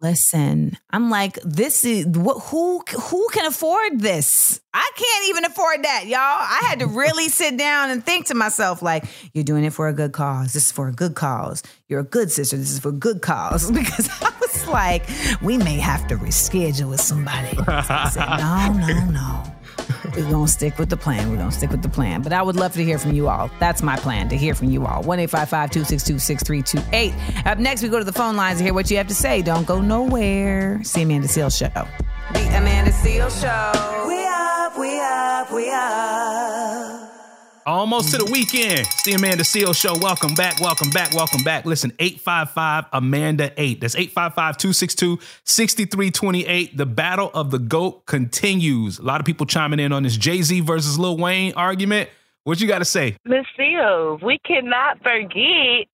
[0.00, 4.60] Listen, I'm like, this is what who who can afford this?
[4.72, 6.20] I can't even afford that, y'all.
[6.20, 9.88] I had to really sit down and think to myself, like, you're doing it for
[9.88, 10.52] a good cause.
[10.52, 11.64] This is for a good cause.
[11.88, 12.56] You're a good sister.
[12.56, 13.70] This is for a good cause.
[13.78, 15.08] Because I was like,
[15.42, 17.56] we may have to reschedule with somebody.
[17.66, 19.57] I said, no, no, no.
[20.16, 21.30] We're gonna stick with the plan.
[21.30, 22.22] We're gonna stick with the plan.
[22.22, 23.50] But I would love to hear from you all.
[23.60, 25.02] That's my plan to hear from you all.
[25.02, 27.46] 1 262 6328.
[27.46, 29.42] Up next, we go to the phone lines to hear what you have to say.
[29.42, 30.82] Don't go nowhere.
[30.82, 31.70] See Amanda Seal Show.
[32.32, 34.04] The Amanda Seal Show.
[34.08, 37.07] We up, we up, we up.
[37.68, 38.78] Almost to the weekend.
[38.78, 39.92] It's the Amanda Seal Show.
[39.98, 41.66] Welcome back, welcome back, welcome back.
[41.66, 43.82] Listen, 855 Amanda 8.
[43.82, 46.78] That's 855 262 6328.
[46.78, 48.98] The battle of the GOAT continues.
[48.98, 52.08] A lot of people chiming in on this Jay Z versus Lil Wayne argument.
[52.44, 53.18] What you got to say?
[53.26, 55.88] Miss Seales, we cannot forget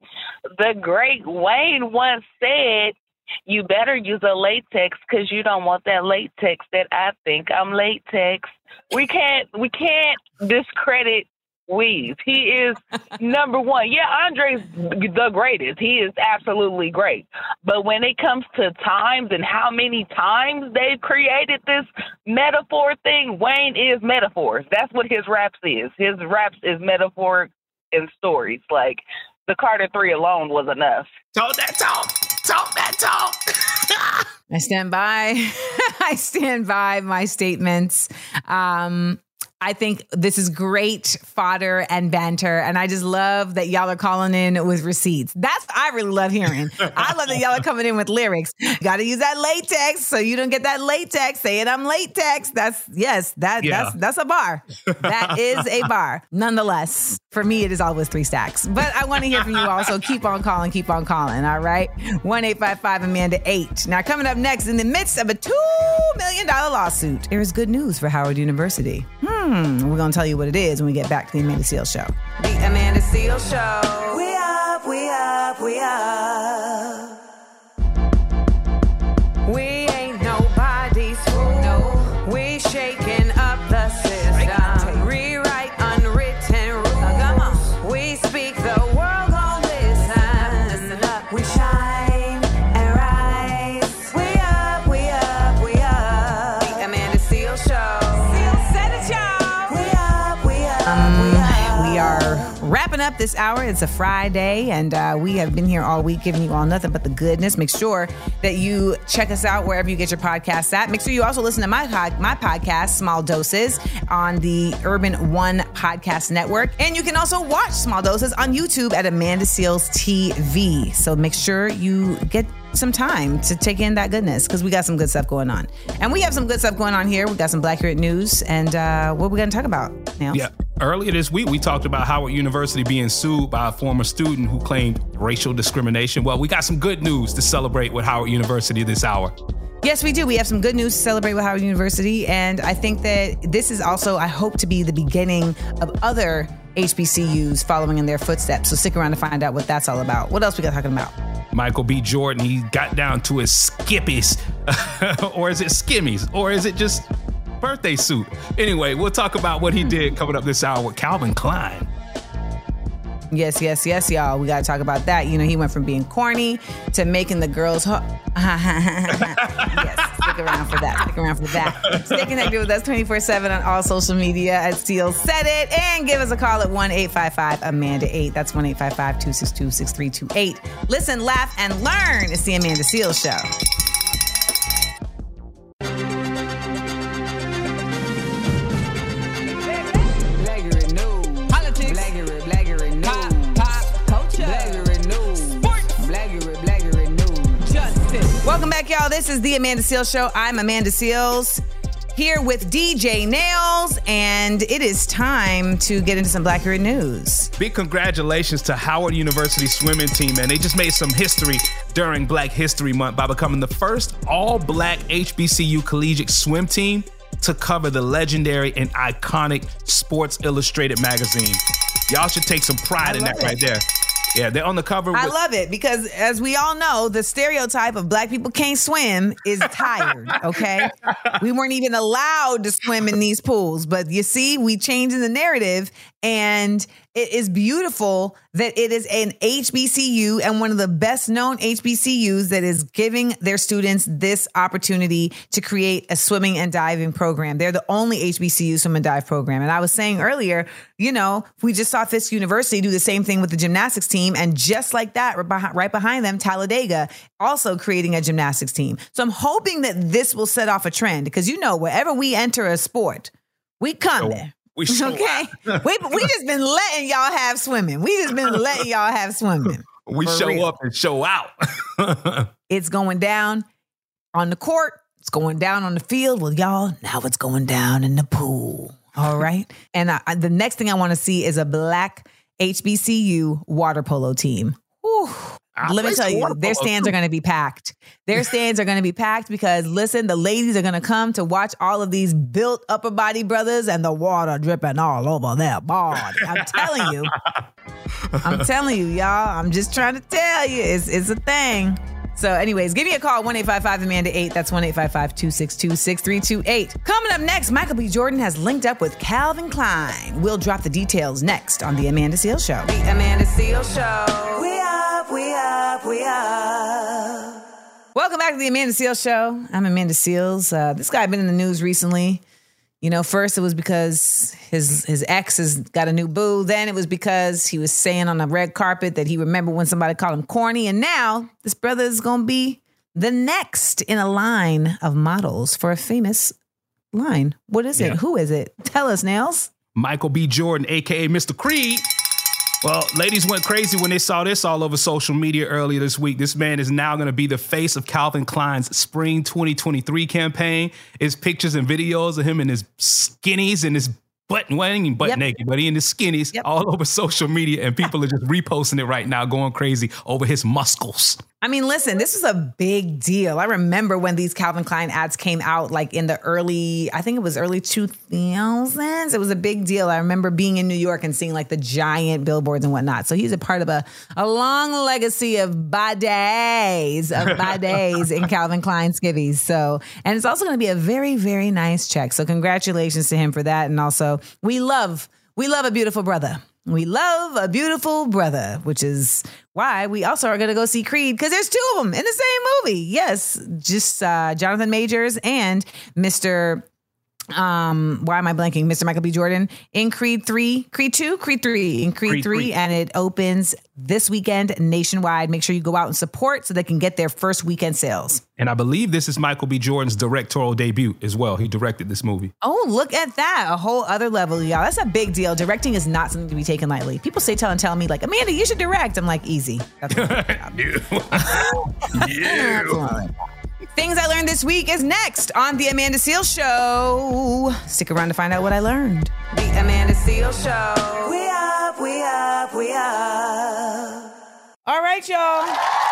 [0.57, 2.93] the great Wayne once said,
[3.47, 7.73] you better use a latex because you don't want that latex that I think I'm
[7.73, 8.49] latex.
[8.93, 11.27] We can't we can't discredit
[11.69, 12.17] Weave.
[12.25, 12.77] He is
[13.21, 13.91] number one.
[13.91, 15.79] Yeah, Andre's the greatest.
[15.79, 17.27] He is absolutely great.
[17.65, 21.87] But when it comes to times and how many times they've created this
[22.27, 24.65] metaphor thing, Wayne is metaphors.
[24.71, 25.91] That's what his raps is.
[25.97, 27.49] His raps is metaphor
[27.93, 28.61] and stories.
[28.71, 28.99] Like
[29.49, 31.07] the Carter Three alone was enough.
[31.35, 32.13] Talk that talk.
[32.47, 33.35] Talk that talk.
[34.53, 35.35] I stand by.
[36.01, 38.09] I stand by my statements.
[38.47, 39.19] Um,
[39.61, 43.97] I think this is great fodder and banter, and I just love that y'all are
[43.97, 45.33] calling in with receipts.
[45.35, 46.69] That's I really love hearing.
[46.79, 48.53] I love that y'all are coming in with lyrics.
[48.83, 51.41] Got to use that latex so you don't get that latex.
[51.41, 52.51] Saying I'm latex.
[52.51, 53.33] That's yes.
[53.39, 53.85] That Yeah.
[53.85, 54.65] that's that's a bar.
[55.01, 56.23] That is a bar.
[56.31, 58.67] Nonetheless, for me, it is always three stacks.
[58.67, 59.83] But I want to hear from you all.
[59.85, 60.73] So keep on calling.
[60.73, 61.45] Keep on calling.
[61.45, 61.89] All right.
[62.23, 63.87] One eight five five Amanda eight.
[63.87, 65.53] Now coming up next, in the midst of a two
[66.19, 69.07] million dollar lawsuit, there is good news for Howard University.
[69.27, 69.89] Hmm.
[69.89, 71.85] We're gonna tell you what it is when we get back to the Amanda Seal
[71.85, 72.07] Show.
[72.43, 74.15] The Amanda Seal Show.
[74.17, 77.14] We up, we up, we up.
[103.15, 103.63] Up this hour.
[103.63, 106.91] It's a Friday, and uh, we have been here all week giving you all nothing
[106.91, 107.57] but the goodness.
[107.57, 108.09] Make sure
[108.43, 110.91] that you check us out wherever you get your podcasts at.
[110.91, 111.87] Make sure you also listen to my
[112.19, 117.71] my podcast, Small Doses, on the Urban One Podcast Network, and you can also watch
[117.71, 120.93] Small Doses on YouTube at Amanda Seales TV.
[120.93, 124.85] So make sure you get some time to take in that goodness because we got
[124.87, 125.69] some good stuff going on,
[126.01, 127.29] and we have some good stuff going on here.
[127.29, 130.33] We got some Blackurate news, and uh, what we going to talk about now?
[130.35, 130.49] Yeah.
[130.81, 134.59] Earlier this week, we talked about Howard University being sued by a former student who
[134.59, 136.25] claimed racial discrimination.
[136.25, 139.33] Well, we got some good news to celebrate with Howard University this hour.
[139.85, 140.27] Yes, we do.
[140.27, 142.27] We have some good news to celebrate with Howard University.
[142.27, 146.49] And I think that this is also, I hope, to be the beginning of other
[146.77, 148.71] HBCUs following in their footsteps.
[148.71, 150.33] So stick around to find out what that's all about.
[150.33, 151.13] What else we got talking about?
[151.53, 152.01] Michael B.
[152.01, 154.41] Jordan, he got down to his skippies.
[155.37, 156.29] or is it skimmies?
[156.35, 157.03] Or is it just
[157.65, 158.27] birthday suit?
[158.59, 159.89] Anyway, we'll talk about what he hmm.
[159.89, 161.89] did coming up this hour with Calvin Klein.
[163.33, 164.39] Yes, yes, yes, y'all.
[164.39, 165.27] We got to talk about that.
[165.27, 166.61] You know, he went from being corny
[166.93, 167.83] to making the girls.
[167.85, 168.05] Ho-
[168.37, 171.01] yes, stick around for that.
[171.05, 172.03] Stick around for that.
[172.05, 176.07] Stay connected with us 24 7 on all social media at Steele Said It and
[176.07, 178.35] give us a call at 1 855 Amanda 8.
[178.35, 180.91] That's 1 855 262 6328.
[180.91, 182.31] Listen, laugh, and learn.
[182.31, 183.39] It's the Amanda Seal Show.
[198.55, 199.09] Welcome back, y'all.
[199.09, 200.31] This is the Amanda Seales Show.
[200.33, 201.61] I'm Amanda Seales
[202.17, 207.49] here with DJ Nailz, and it is time to get into some Blackurate news.
[207.59, 211.57] Big congratulations to Howard University swimming team, and they just made some history
[211.95, 217.03] during Black History Month by becoming the first all black HBCU collegiate swim team
[217.43, 221.57] to cover the legendary and iconic Sports Illustrated magazine.
[222.09, 223.43] Y'all should take some pride in that it.
[223.43, 223.81] right there.
[224.35, 225.15] Yeah, they're on the cover.
[225.17, 228.79] I with- love it because, as we all know, the stereotype of black people can't
[228.79, 230.29] swim is tired.
[230.45, 230.89] Okay,
[231.41, 235.29] we weren't even allowed to swim in these pools, but you see, we changing the
[235.29, 235.91] narrative,
[236.23, 241.59] and it is beautiful that it is an HBCU and one of the best known
[241.59, 247.59] HBCUs that is giving their students this opportunity to create a swimming and diving program.
[247.59, 249.63] They're the only HBCU swim and dive program.
[249.63, 250.67] And I was saying earlier,
[250.99, 254.35] you know, we just saw Fisk University do the same thing with the gymnastics team.
[254.37, 255.37] And just like that,
[255.75, 257.09] right behind, them, Talladega
[257.39, 258.99] also creating a gymnastics team.
[259.13, 262.35] So I'm hoping that this will set off a trend because, you know, wherever we
[262.35, 263.31] enter a sport,
[263.81, 264.55] we come there.
[264.77, 265.43] We okay.
[265.67, 268.01] we we just been letting y'all have swimming.
[268.01, 269.83] We just been letting y'all have swimming.
[270.07, 270.65] we show real.
[270.67, 271.51] up and show out.
[272.71, 273.63] It's going down
[274.33, 274.95] on the court.
[275.21, 276.41] It's going down on the field.
[276.43, 278.93] Well, y'all, now it's going down in the pool.
[279.17, 279.71] All right.
[279.93, 282.27] and I, I- the next thing I want to see is a black
[282.61, 284.75] HBCU water polo team.
[285.03, 285.29] Whew.
[285.77, 287.09] I Let me tell you, their stands too.
[287.09, 287.95] are going to be packed.
[288.27, 291.33] Their stands are going to be packed because, listen, the ladies are going to come
[291.33, 295.57] to watch all of these built upper body brothers and the water dripping all over
[295.57, 296.21] their body.
[296.47, 297.25] I'm telling you.
[298.45, 299.59] I'm telling you, y'all.
[299.59, 300.81] I'm just trying to tell you.
[300.83, 301.99] It's, it's a thing.
[302.37, 304.53] So, anyways, give me a call, 1 855 Amanda 8.
[304.53, 307.05] That's 1 855 262 6328.
[307.05, 308.09] Coming up next, Michael B.
[308.09, 310.41] Jordan has linked up with Calvin Klein.
[310.43, 312.85] We'll drop the details next on The Amanda Seal Show.
[312.87, 314.59] The Amanda Seal Show.
[314.61, 317.67] We up, we up, we up.
[318.15, 319.67] Welcome back to the Amanda Seales Show.
[319.73, 320.73] I'm Amanda Seales.
[320.73, 322.41] Uh, this guy been in the news recently.
[323.01, 326.63] You know, first it was because his his ex has got a new boo.
[326.63, 329.87] Then it was because he was saying on the red carpet that he remembered when
[329.87, 330.87] somebody called him corny.
[330.87, 332.81] And now this brother is going to be
[333.17, 336.53] the next in a line of models for a famous
[337.13, 337.57] line.
[337.67, 338.07] What is it?
[338.07, 338.17] Yeah.
[338.19, 338.73] Who is it?
[338.85, 339.71] Tell us, Nailz.
[339.97, 340.47] Michael B.
[340.47, 341.57] Jordan, aka Mr.
[341.57, 341.99] Creed.
[342.85, 346.37] Well, ladies went crazy when they saw this all over social media earlier this week.
[346.37, 350.91] This man is now going to be the face of Calvin Klein's Spring 2023 campaign.
[351.19, 354.11] It's pictures and videos of him in his skinnies and his
[354.51, 355.39] butt, well, butt Yep.
[355.39, 356.63] naked, but he in his skinnies Yep.
[356.67, 360.45] all over social media, and people are just reposting it right now, going crazy over
[360.45, 361.39] his muscles.
[361.65, 363.59] I mean, listen, this was a big deal.
[363.59, 367.39] I remember when these Calvin Klein ads came out, like in the early, I think
[367.39, 369.33] it was early 2000s.
[369.33, 370.11] It was a big deal.
[370.11, 373.27] I remember being in New York and seeing like the giant billboards and whatnot.
[373.27, 374.05] So he's a part of a,
[374.37, 379.55] a long legacy of bidets, of bidets in Calvin Klein skivvies.
[379.55, 382.35] So, and it's also going to be a very, very nice check.
[382.35, 383.87] So congratulations to him for that.
[383.87, 386.61] And also, we love, we love a beautiful brother.
[386.87, 391.03] We love a beautiful brother, which is why we also are going to go see
[391.03, 393.01] Creed because there's two of them in the same movie.
[393.01, 396.83] Yes, just uh, Jonathan Majors and Mr.
[397.55, 398.87] Um, why am I blanking?
[398.87, 399.05] Mr.
[399.05, 399.31] Michael B.
[399.31, 402.73] Jordan in Creed 3, Creed 2, Creed 3, in Creed, Creed 3, 3.
[402.73, 405.51] and it opens this weekend nationwide.
[405.51, 408.43] Make sure you go out and support so they can get their first weekend sales.
[408.57, 409.79] And I believe this is Michael B.
[409.79, 411.57] Jordan's directorial debut as well.
[411.57, 412.53] He directed this movie.
[412.63, 413.67] Oh, look at that.
[413.69, 414.83] A whole other level, y'all.
[414.83, 415.55] That's a big deal.
[415.55, 417.19] Directing is not something to be taken lightly.
[417.19, 419.19] People say, tell and tell me, like, Amanda, you should direct.
[419.19, 419.81] I'm like, easy.
[420.01, 420.17] That's
[422.29, 423.29] yeah.
[423.95, 427.73] Things I learned this week is next on The Amanda Seal Show.
[427.87, 429.31] Stick around to find out what I learned.
[429.55, 430.95] The Amanda Seal Show.
[431.31, 434.35] We up, we up, we up.
[434.87, 436.04] All right, y'all.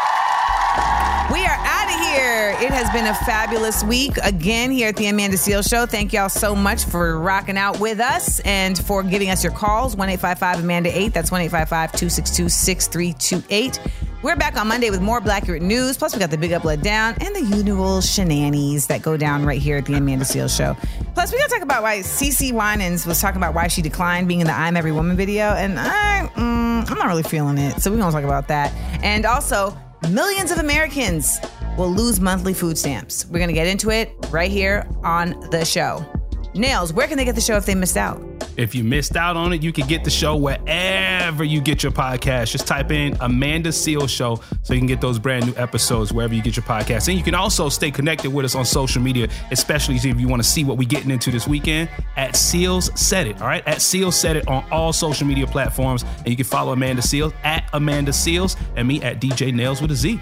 [2.23, 2.51] Here.
[2.61, 5.87] It has been a fabulous week again here at the Amanda Seal Show.
[5.87, 9.97] Thank y'all so much for rocking out with us and for giving us your calls.
[9.97, 11.13] 1 Amanda 8.
[11.13, 13.81] That's 1 262 6328.
[14.23, 15.97] We're back on Monday with more Blackurate news.
[15.97, 19.45] Plus, we got the Big Up Let Down and the usual shenanigans that go down
[19.45, 20.77] right here at the Amanda Seal Show.
[21.15, 24.29] Plus, we got to talk about why Cece Winans was talking about why she declined
[24.29, 25.55] being in the I'm Every Woman video.
[25.55, 27.83] And I, mm, I'm not really feeling it.
[27.83, 28.73] So we're going to talk about that.
[29.03, 29.77] And also,
[30.09, 31.41] millions of Americans
[31.77, 33.27] will lose monthly food stamps.
[33.27, 36.05] We're going to get into it right here on the show.
[36.55, 38.23] Nailz, where can they get the show if they missed out?
[38.59, 41.93] If you missed out on it, you can get the show wherever you get your
[41.93, 42.51] podcast.
[42.51, 46.35] Just type in Amanda Seal Show so you can get those brand new episodes wherever
[46.35, 47.09] you get your podcast.
[47.09, 50.43] And you can also stay connected with us on social media, especially if you want
[50.43, 53.41] to see what we're getting into this weekend at Seales Said It.
[53.41, 56.05] All right, at Seales Said It on all social media platforms.
[56.19, 59.91] And you can follow Amanda Seales at Amanda Seales and me at DJ Nailz with
[59.93, 60.21] a Z.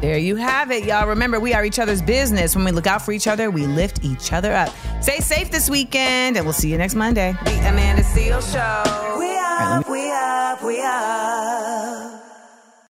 [0.00, 1.06] There you have it, y'all.
[1.06, 2.56] Remember, we are each other's business.
[2.56, 4.74] When we look out for each other, we lift each other up.
[5.02, 7.34] Stay safe this weekend, and we'll see you next Monday.
[7.44, 9.16] The Amanda Seal Show.
[9.18, 12.09] We up, we up, we up.